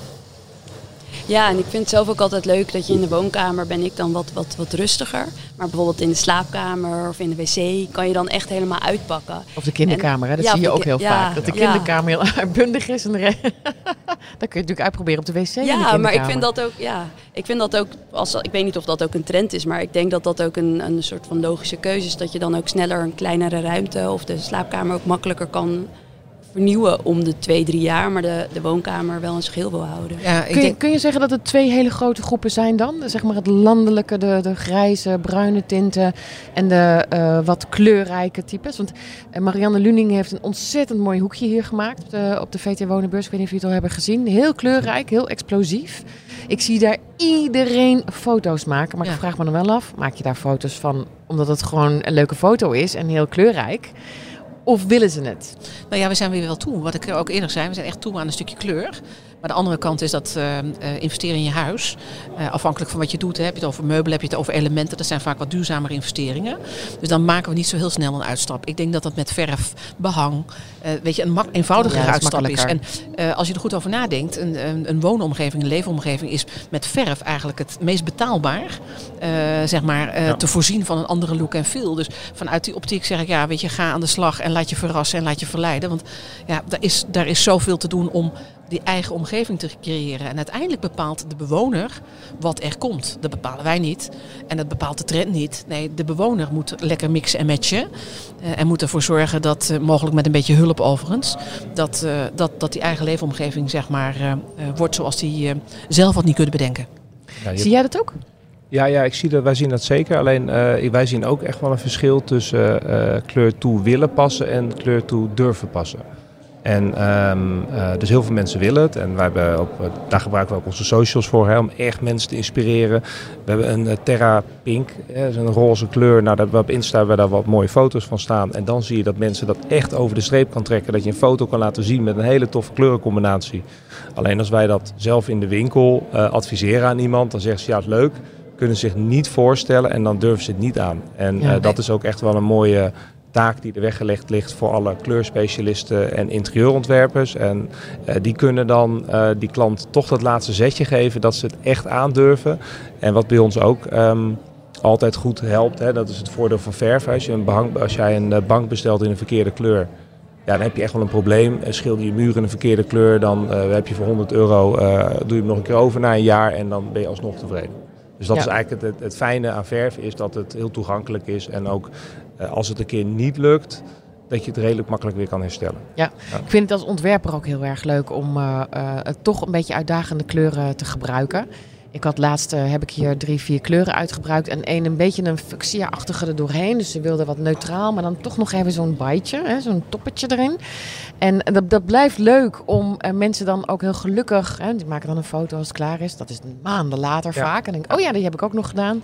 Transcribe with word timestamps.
Ja, 1.26 1.50
en 1.50 1.58
ik 1.58 1.66
vind 1.70 1.82
het 1.82 1.90
zelf 1.90 2.10
ook 2.10 2.22
altijd 2.22 2.46
leuk 2.46 2.72
dat 2.72 2.88
je 2.88 2.94
in 2.94 3.02
de 3.02 3.08
woonkamer 3.08 3.68
ben 3.68 3.86
ik 3.86 3.96
dan 3.96 4.12
wat, 4.12 4.32
wat, 4.34 4.56
wat 4.58 4.74
rustiger. 4.74 5.28
Maar 5.56 5.68
bijvoorbeeld 5.68 6.02
in 6.02 6.10
de 6.10 6.16
slaapkamer 6.16 7.10
of 7.10 7.20
in 7.20 7.30
de 7.30 7.36
wc 7.36 7.88
kan 7.92 8.08
je 8.08 8.14
dan 8.14 8.28
echt 8.28 8.50
helemaal 8.50 8.80
uitpakken. 8.80 9.44
Of 9.54 9.64
de 9.64 9.72
kinderkamer, 9.72 10.30
hè? 10.30 10.36
dat 10.36 10.46
Ja, 10.46 10.52
zie 10.52 10.62
je 10.62 10.70
ook 10.70 10.84
heel 10.84 11.00
ja, 11.00 11.10
vaak. 11.10 11.36
Dat 11.36 11.46
de 11.46 11.52
ja. 11.54 11.60
kinderkamer 11.60 12.10
heel 12.10 12.32
uitbundig 12.42 12.88
is. 12.88 13.06
En 13.06 13.12
de 13.12 13.20
dat 14.40 14.50
kun 14.50 14.60
je 14.60 14.68
natuurlijk 14.68 14.82
uitproberen 14.82 15.20
op 15.20 15.26
de 15.26 15.34
wc. 15.34 15.56
in 15.56 15.62
de 15.62 15.68
Ja, 15.68 15.98
maar 15.98 16.14
ik 16.14 16.26
vind 16.26 16.42
dat 16.42 16.62
ook, 16.62 16.72
ja, 16.78 17.10
ik 17.32 17.46
vind 17.46 17.60
dat 17.60 17.78
ook, 17.78 17.88
als, 18.12 18.34
ik 18.34 18.52
weet 18.52 18.64
niet 18.64 18.78
of 18.78 18.86
dat 18.86 19.04
ook 19.04 19.14
een 19.14 19.24
trend 19.24 19.54
is, 19.54 19.66
maar 19.66 19.82
ik 19.82 19.94
denk 19.94 20.12
dat 20.12 20.24
dat 20.24 20.42
ook 20.42 20.58
een, 20.58 20.80
een 20.86 21.04
soort 21.04 21.28
van 21.28 21.40
logische 21.40 21.76
keuze 21.76 22.08
is. 22.08 22.18
Dat 22.18 22.32
je 22.32 22.40
dan 22.40 22.56
ook 22.56 22.68
sneller 22.68 23.00
een 23.00 23.16
kleinere 23.16 23.62
ruimte 23.62 24.10
of 24.12 24.26
de 24.26 24.38
slaapkamer 24.38 24.96
ook 24.96 25.06
makkelijker 25.06 25.48
kan 25.48 25.88
vernieuwen 26.52 27.06
om 27.06 27.24
de 27.24 27.34
twee, 27.40 27.64
drie 27.64 27.82
jaar, 27.82 28.12
maar 28.12 28.22
de, 28.22 28.48
de 28.54 28.62
woonkamer 28.62 29.22
wel 29.22 29.36
in 29.36 29.42
zijn 29.42 29.54
geheel 29.54 29.72
wil 29.72 29.86
houden. 29.86 30.18
Ja, 30.22 30.40
ik 30.40 30.46
Kun 30.46 30.56
je, 30.56 30.62
denk, 30.62 30.80
kun 30.80 30.92
je 30.92 31.00
zeggen 31.00 31.22
dat 31.22 31.30
het 31.30 31.46
twee 31.46 31.70
hele 31.70 31.90
grote 31.90 32.22
groepen 32.22 32.52
zijn 32.52 32.76
dan? 32.76 32.96
Zeg 33.06 33.24
maar 33.24 33.36
het 33.36 33.48
landelijke, 33.48 34.18
de, 34.18 34.40
de 34.42 34.56
grijze, 34.56 35.18
bruine 35.22 35.66
tinten 35.66 36.14
en 36.54 36.68
de 36.68 37.06
eh, 37.10 37.40
wat 37.46 37.70
kleurrijke 37.70 38.44
types. 38.44 38.78
Want 38.78 38.92
eh, 39.30 39.42
Marianne 39.42 39.80
Luning 39.80 40.12
heeft 40.12 40.32
een 40.32 40.42
ontzettend 40.42 41.00
mooi 41.00 41.20
hoekje 41.20 41.46
hier 41.48 41.64
gemaakt 41.64 42.04
op 42.04 42.10
de, 42.10 42.38
op 42.42 42.52
de 42.52 42.60
VT 42.60 42.86
Wonenbeurs. 42.88 43.26
Ik 43.26 43.32
weet 43.32 43.40
niet 43.40 43.50
of 43.52 43.56
jullie 43.56 43.56
het 43.56 43.64
al 43.64 43.72
hebben 43.72 43.90
gezien. 43.92 44.28
Heel 44.28 44.54
kleurrijk, 44.54 45.10
heel 45.10 45.28
explosief. 45.30 46.04
Ik 46.48 46.62
zie 46.62 46.80
daar 46.80 46.98
iedereen 47.18 48.04
foto's 48.14 48.66
maken. 48.66 48.98
Maar 48.98 49.08
Ja. 49.08 49.14
ik 49.14 49.20
vraag 49.20 49.38
me 49.38 49.44
dan 49.44 49.54
wel 49.54 49.70
af, 49.70 49.94
maak 49.98 50.14
je 50.14 50.24
daar 50.24 50.36
foto's 50.36 50.74
van 50.80 51.06
omdat 51.28 51.48
het 51.48 51.64
gewoon 51.64 52.00
een 52.02 52.14
leuke 52.14 52.36
foto 52.36 52.72
is 52.72 52.96
en 52.96 53.08
heel 53.08 53.28
kleurrijk? 53.28 53.92
Of 54.64 54.86
willen 54.86 55.10
ze 55.10 55.22
het? 55.22 55.56
nou 55.90 56.02
ja, 56.02 56.08
we 56.08 56.16
zijn 56.16 56.32
weer 56.32 56.42
wel 56.42 56.58
toe. 56.58 56.82
Wat 56.82 56.94
ik 56.94 57.10
ook 57.10 57.30
eerder 57.30 57.50
zei, 57.50 57.68
we 57.68 57.74
zijn 57.74 57.86
echt 57.86 58.02
toe 58.02 58.20
aan 58.20 58.28
een 58.28 58.34
stukje 58.34 58.56
kleur. 58.56 59.00
Maar 59.42 59.50
de 59.50 59.56
andere 59.56 59.78
kant 59.78 60.02
is 60.02 60.12
dat 60.12 60.34
eh, 60.38 60.58
eh, 60.58 60.66
investeren 61.00 61.36
in 61.36 61.44
je 61.44 61.50
huis. 61.52 61.96
eh, 62.38 62.52
afhankelijk 62.52 62.92
van 62.92 63.00
wat 63.00 63.12
je 63.12 63.18
doet. 63.18 63.38
Hè, 63.38 63.44
heb 63.44 63.54
je 63.54 63.60
het 63.60 63.70
over 63.70 63.84
meubelen, 63.84 64.12
heb 64.12 64.22
je 64.22 64.28
het 64.28 64.36
over 64.36 64.54
elementen. 64.54 64.98
Dat 64.98 65.06
zijn 65.06 65.22
vaak 65.22 65.38
wat 65.38 65.52
duurzamere 65.52 65.94
investeringen. 65.94 66.58
Dus 67.00 67.10
dan 67.10 67.26
maken 67.26 67.50
we 67.50 67.56
niet 67.56 67.68
zo 67.68 67.78
heel 67.78 67.90
snel 67.90 68.14
een 68.16 68.24
uitstap. 68.24 68.66
Ik 68.66 68.78
denk 68.78 68.94
dat 68.94 69.04
dat 69.04 69.16
met 69.16 69.32
verf, 69.32 69.74
behang, 69.98 70.44
eh, 70.82 70.92
weet 71.04 71.16
je, 71.16 71.24
een 71.24 71.40
eenvoudigere 71.52 72.04
Ja, 72.04 72.12
uitstap 72.12 72.48
is. 72.48 72.64
En 72.64 72.82
als 73.36 73.48
je 73.48 73.54
er 73.54 73.60
goed 73.60 73.74
over 73.74 73.90
nadenkt, 73.90 74.38
een, 74.38 74.68
een, 74.68 74.90
een 74.90 75.00
woonomgeving, 75.00 75.64
een 75.64 75.70
leefomgeving 75.70 76.32
is 76.32 76.46
met 76.70 76.88
verf 76.88 77.22
eigenlijk 77.22 77.60
het 77.60 77.78
meest 77.80 78.04
betaalbaar. 78.04 78.80
zeg 79.66 79.82
maar, 79.82 80.22
Ja. 80.22 80.36
te 80.36 80.48
voorzien 80.48 80.86
van 80.86 80.98
een 80.98 81.06
andere 81.06 81.36
look 81.36 81.54
en 81.54 81.66
feel. 81.66 81.96
Dus 81.96 82.08
vanuit 82.34 82.64
die 82.64 82.76
optiek 82.76 83.06
zeg 83.06 83.22
ik, 83.22 83.28
ja, 83.28 83.48
weet 83.48 83.62
je, 83.62 83.70
ga 83.70 83.92
aan 83.92 84.00
de 84.00 84.06
slag 84.06 84.40
en 84.40 84.52
laat 84.52 84.70
je 84.70 84.76
verrassen 84.76 85.18
en 85.18 85.24
laat 85.24 85.40
je 85.40 85.46
verleiden. 85.46 85.90
Want 85.90 86.02
ja, 86.48 86.64
daar 86.68 86.82
is, 86.82 87.04
daar 87.08 87.28
is 87.28 87.44
zoveel 87.44 87.78
te 87.78 87.88
doen 87.88 88.10
om 88.10 88.32
die 88.72 88.82
eigen 88.84 89.16
omgeving 89.16 89.60
te 89.60 89.70
creëren. 89.82 90.28
En 90.28 90.38
uiteindelijk 90.38 90.82
bepaalt 90.82 91.26
de 91.30 91.36
bewoner 91.36 92.02
wat 92.40 92.64
er 92.64 92.78
komt. 92.78 93.18
Dat 93.20 93.32
bepalen 93.32 93.64
wij 93.64 93.80
niet. 93.80 94.10
En 94.48 94.58
dat 94.58 94.68
bepaalt 94.68 94.98
de 94.98 95.04
trend 95.04 95.32
niet. 95.32 95.66
Nee, 95.68 95.94
de 95.94 96.04
bewoner 96.04 96.48
moet 96.52 96.74
lekker 96.78 97.12
mixen 97.12 97.40
en 97.40 97.46
matchen. 97.46 97.88
Eh, 98.42 98.60
en 98.60 98.68
moet 98.68 98.82
ervoor 98.82 99.02
zorgen 99.02 99.42
dat, 99.42 99.70
eh, 99.70 99.78
mogelijk 99.78 100.16
met 100.16 100.26
een 100.26 100.32
beetje 100.32 100.54
hulp 100.56 100.80
overigens, 100.80 101.36
dat, 101.74 102.04
eh, 102.04 102.22
dat, 102.36 102.60
dat 102.60 102.72
die 102.72 102.82
eigen 102.82 103.06
leefomgeving 103.06 103.70
zeg 103.70 103.90
maar, 103.90 104.38
wordt 104.76 104.96
zoals 104.96 105.18
die 105.18 105.54
zelf 105.88 106.16
had 106.16 106.24
niet 106.24 106.36
kunnen 106.36 106.52
bedenken. 106.52 106.86
Ja, 107.44 107.56
Zie 107.56 107.72
jij 107.72 107.82
dat 107.82 108.00
ook? 108.00 108.14
Ja, 108.70 108.86
ja 108.86 109.04
ik 109.04 109.14
zie 109.14 109.30
dat, 109.30 109.44
wij 109.44 109.56
zien 109.56 109.70
dat 109.70 109.84
zeker. 109.84 110.18
Alleen 110.18 110.46
wij 110.92 111.06
zien 111.06 111.26
ook 111.26 111.42
echt 111.42 111.60
wel 111.60 111.72
een 111.72 111.80
verschil 111.80 112.24
tussen 112.24 112.82
kleur 113.26 113.58
toe 113.58 113.82
willen 113.84 114.14
passen 114.14 114.52
en 114.52 114.74
kleur 114.74 115.06
toe 115.06 115.30
durven 115.34 115.70
passen. 115.70 116.00
En 116.62 116.94
ehm, 116.96 117.40
eh, 117.74 117.92
dus 117.98 118.10
heel 118.10 118.24
veel 118.24 118.34
mensen 118.34 118.60
willen 118.60 118.82
het. 118.82 118.96
En 118.96 119.16
wij 119.16 119.24
hebben 119.24 119.60
op, 119.60 119.82
eh, 119.82 119.88
daar 120.08 120.20
gebruiken 120.20 120.56
we 120.56 120.62
ook 120.62 120.68
onze 120.68 120.84
socials 120.86 121.28
voor, 121.28 121.50
hè, 121.50 121.58
om 121.58 121.70
echt 121.78 122.02
mensen 122.02 122.30
te 122.30 122.36
inspireren. 122.36 123.02
We 123.46 123.52
hebben 123.52 123.72
een 123.72 123.88
eh, 123.88 123.98
Terra 124.04 124.44
Pink, 124.64 124.90
hè, 125.12 125.22
dat 125.22 125.30
is 125.30 125.36
een 125.36 125.48
roze 125.48 125.88
kleur. 125.88 126.24
Nou, 126.24 126.48
we 126.52 126.58
op 126.58 126.70
Insta 126.70 126.98
hebben 126.98 127.16
we 127.16 127.22
daar 127.22 127.32
wat 127.32 127.46
mooie 127.46 127.70
foto's 127.70 128.06
van 128.06 128.20
staan. 128.20 128.54
En 128.54 128.66
dan 128.66 128.84
zie 128.84 128.98
je 128.98 129.04
dat 129.04 129.18
mensen 129.18 129.48
dat 129.48 129.58
echt 129.68 129.94
over 129.96 130.16
de 130.16 130.22
streep 130.22 130.52
kan 130.52 130.64
trekken. 130.64 130.94
Dat 130.94 131.04
je 131.04 131.10
een 131.10 131.16
foto 131.16 131.46
kan 131.46 131.60
laten 131.60 131.84
zien 131.84 132.04
met 132.04 132.18
een 132.18 132.24
hele 132.24 132.50
toffe 132.50 132.74
kleurencombinatie. 132.74 133.64
Alleen 134.14 134.40
als 134.40 134.50
wij 134.50 134.68
dat 134.68 134.94
zelf 134.96 135.30
in 135.30 135.40
de 135.40 135.48
winkel 135.48 136.08
adviseren 136.12 136.88
aan 136.88 137.00
iemand, 137.00 137.32
dan 137.32 137.42
zeggen 137.42 137.62
ze 137.62 137.70
ja, 137.70 137.76
het 137.76 137.86
is 137.86 137.92
leuk 137.92 138.14
kunnen 138.56 138.80
zich 138.80 138.96
niet 138.96 139.30
voorstellen 139.30 139.92
en 139.92 140.04
dan 140.04 140.20
durven 140.20 140.44
ze 140.44 140.52
het 140.52 140.60
niet 140.60 140.80
aan. 140.80 141.02
En 141.16 141.40
Ja. 141.40 141.60
dat 141.60 141.78
is 141.78 141.90
ook 141.90 142.04
echt 142.04 142.22
wel 142.22 142.36
een 142.36 142.44
mooie 142.44 142.92
taak 143.32 143.62
die 143.62 143.74
er 143.74 143.82
weggelegd 143.82 144.30
ligt 144.30 144.54
voor 144.54 144.70
alle 144.72 144.96
kleurspecialisten 145.02 146.14
en 146.18 146.30
interieurontwerpers. 146.30 147.36
En 147.36 147.70
eh, 148.06 148.16
die 148.22 148.36
kunnen 148.36 148.68
dan 148.68 149.10
eh, 149.10 149.30
die 149.38 149.50
klant 149.52 149.88
toch 149.90 150.08
dat 150.08 150.22
laatste 150.22 150.54
zetje 150.54 150.86
geven 150.86 151.22
dat 151.22 151.36
ze 151.36 151.46
het 151.46 151.56
echt 151.64 151.88
aandurven. 151.88 152.60
En 153.00 153.14
wat 153.14 153.28
bij 153.28 153.38
ons 153.38 153.60
ook 153.60 153.86
ehm, 153.86 154.30
altijd 154.82 155.16
goed 155.16 155.42
helpt, 155.42 155.80
hè, 155.80 155.94
dat 155.94 156.10
is 156.10 156.18
het 156.18 156.30
voordeel 156.30 156.58
van 156.60 156.74
verf. 156.74 157.08
Als, 157.08 157.26
je 157.26 157.32
een 157.32 157.44
behang, 157.46 157.80
als 157.80 157.96
jij 157.96 158.16
een 158.16 158.34
eh, 158.34 158.42
bank 158.48 158.70
bestelt 158.70 159.04
in 159.04 159.10
een 159.10 159.18
verkeerde 159.18 159.52
kleur, 159.52 159.88
ja, 160.46 160.54
dan 160.54 160.62
heb 160.62 160.76
je 160.76 160.82
echt 160.82 160.94
wel 160.94 161.02
een 161.02 161.08
probleem. 161.08 161.60
Schilder 161.70 162.06
je 162.06 162.14
muur 162.14 162.38
in 162.38 162.44
een 162.44 162.50
verkeerde 162.50 162.84
kleur, 162.84 163.20
dan 163.20 163.50
heb 163.50 163.88
je 163.88 163.96
voor 163.96 164.06
100 164.06 164.32
euro, 164.32 164.76
doe 165.26 165.28
je 165.28 165.34
hem 165.36 165.46
nog 165.46 165.58
een 165.58 165.64
keer 165.64 165.76
over 165.76 166.00
na 166.00 166.14
een 166.14 166.24
jaar 166.24 166.52
en 166.54 166.70
dan 166.70 166.90
ben 166.94 167.02
je 167.02 167.08
alsnog 167.08 167.36
tevreden. 167.38 167.90
Dus 168.18 168.28
dat 168.30 168.36
Ja. 168.38 168.42
is 168.46 168.50
eigenlijk 168.50 168.82
het, 168.82 168.94
het, 168.94 169.04
het 169.04 169.16
fijne 169.16 169.50
aan 169.50 169.66
verf, 169.66 169.98
is 169.98 170.16
dat 170.16 170.34
het 170.34 170.54
heel 170.54 170.72
toegankelijk 170.72 171.28
is. 171.28 171.48
En 171.48 171.68
ook 171.68 171.90
als 172.50 172.68
het 172.68 172.80
een 172.80 172.86
keer 172.86 173.06
niet 173.06 173.38
lukt, 173.38 173.84
dat 174.28 174.46
je 174.46 174.52
het 174.52 174.60
redelijk 174.60 174.90
makkelijk 174.90 175.18
weer 175.18 175.30
kan 175.30 175.42
herstellen. 175.42 175.82
Ik 176.44 176.50
vind 176.50 176.70
het 176.70 176.80
als 176.80 176.90
ontwerper 176.90 177.36
ook 177.36 177.46
heel 177.46 177.66
erg 177.66 177.84
leuk 177.84 178.12
om 178.12 178.38
eh, 178.38 178.62
eh, 178.70 178.98
toch 179.22 179.42
een 179.42 179.52
beetje 179.52 179.74
uitdagende 179.74 180.24
kleuren 180.24 180.76
te 180.76 180.86
gebruiken. 180.86 181.48
Ik 181.92 182.04
had 182.04 182.18
laatst 182.18 182.54
eh, 182.54 182.72
heb 182.72 182.82
ik 182.82 182.90
hier 182.92 183.18
drie, 183.18 183.40
vier 183.40 183.62
kleuren 183.62 183.94
uitgebruikt. 183.94 184.48
En 184.48 184.64
één 184.64 184.86
een 184.86 184.96
beetje 184.96 185.24
een 185.24 185.38
fuchsia-achtige 185.38 186.26
er 186.26 186.36
doorheen. 186.36 186.78
Dus 186.78 186.92
ze 186.92 187.02
wilde 187.02 187.26
wat 187.26 187.38
neutraal, 187.38 187.94
maar 187.94 188.04
dan 188.04 188.18
toch 188.22 188.38
nog 188.38 188.52
even 188.52 188.72
zo'n 188.72 188.98
biteje, 188.98 189.44
hè, 189.46 189.62
zo'n 189.62 189.84
toppetje 189.90 190.28
erin. 190.32 190.58
En 191.18 191.38
dat, 191.38 191.70
dat 191.70 191.86
blijft 191.86 192.18
leuk 192.18 192.62
om 192.66 192.96
eh, 192.98 193.12
mensen 193.12 193.46
dan 193.46 193.68
ook 193.68 193.82
heel 193.82 193.94
gelukkig... 193.94 194.58
Hè, 194.62 194.76
die 194.76 194.86
maken 194.86 195.08
dan 195.08 195.18
een 195.18 195.24
foto 195.24 195.58
als 195.58 195.68
het 195.68 195.78
klaar 195.78 196.02
is. 196.02 196.18
Dat 196.18 196.30
is 196.30 196.40
maanden 196.64 197.00
later 197.00 197.32
Ja. 197.36 197.44
vaak. 197.44 197.66
En 197.66 197.72
denk 197.72 197.86
ik, 197.86 197.94
oh 197.94 198.00
ja, 198.00 198.12
die 198.12 198.24
heb 198.24 198.34
ik 198.34 198.42
ook 198.42 198.54
nog 198.54 198.70
gedaan. 198.70 199.04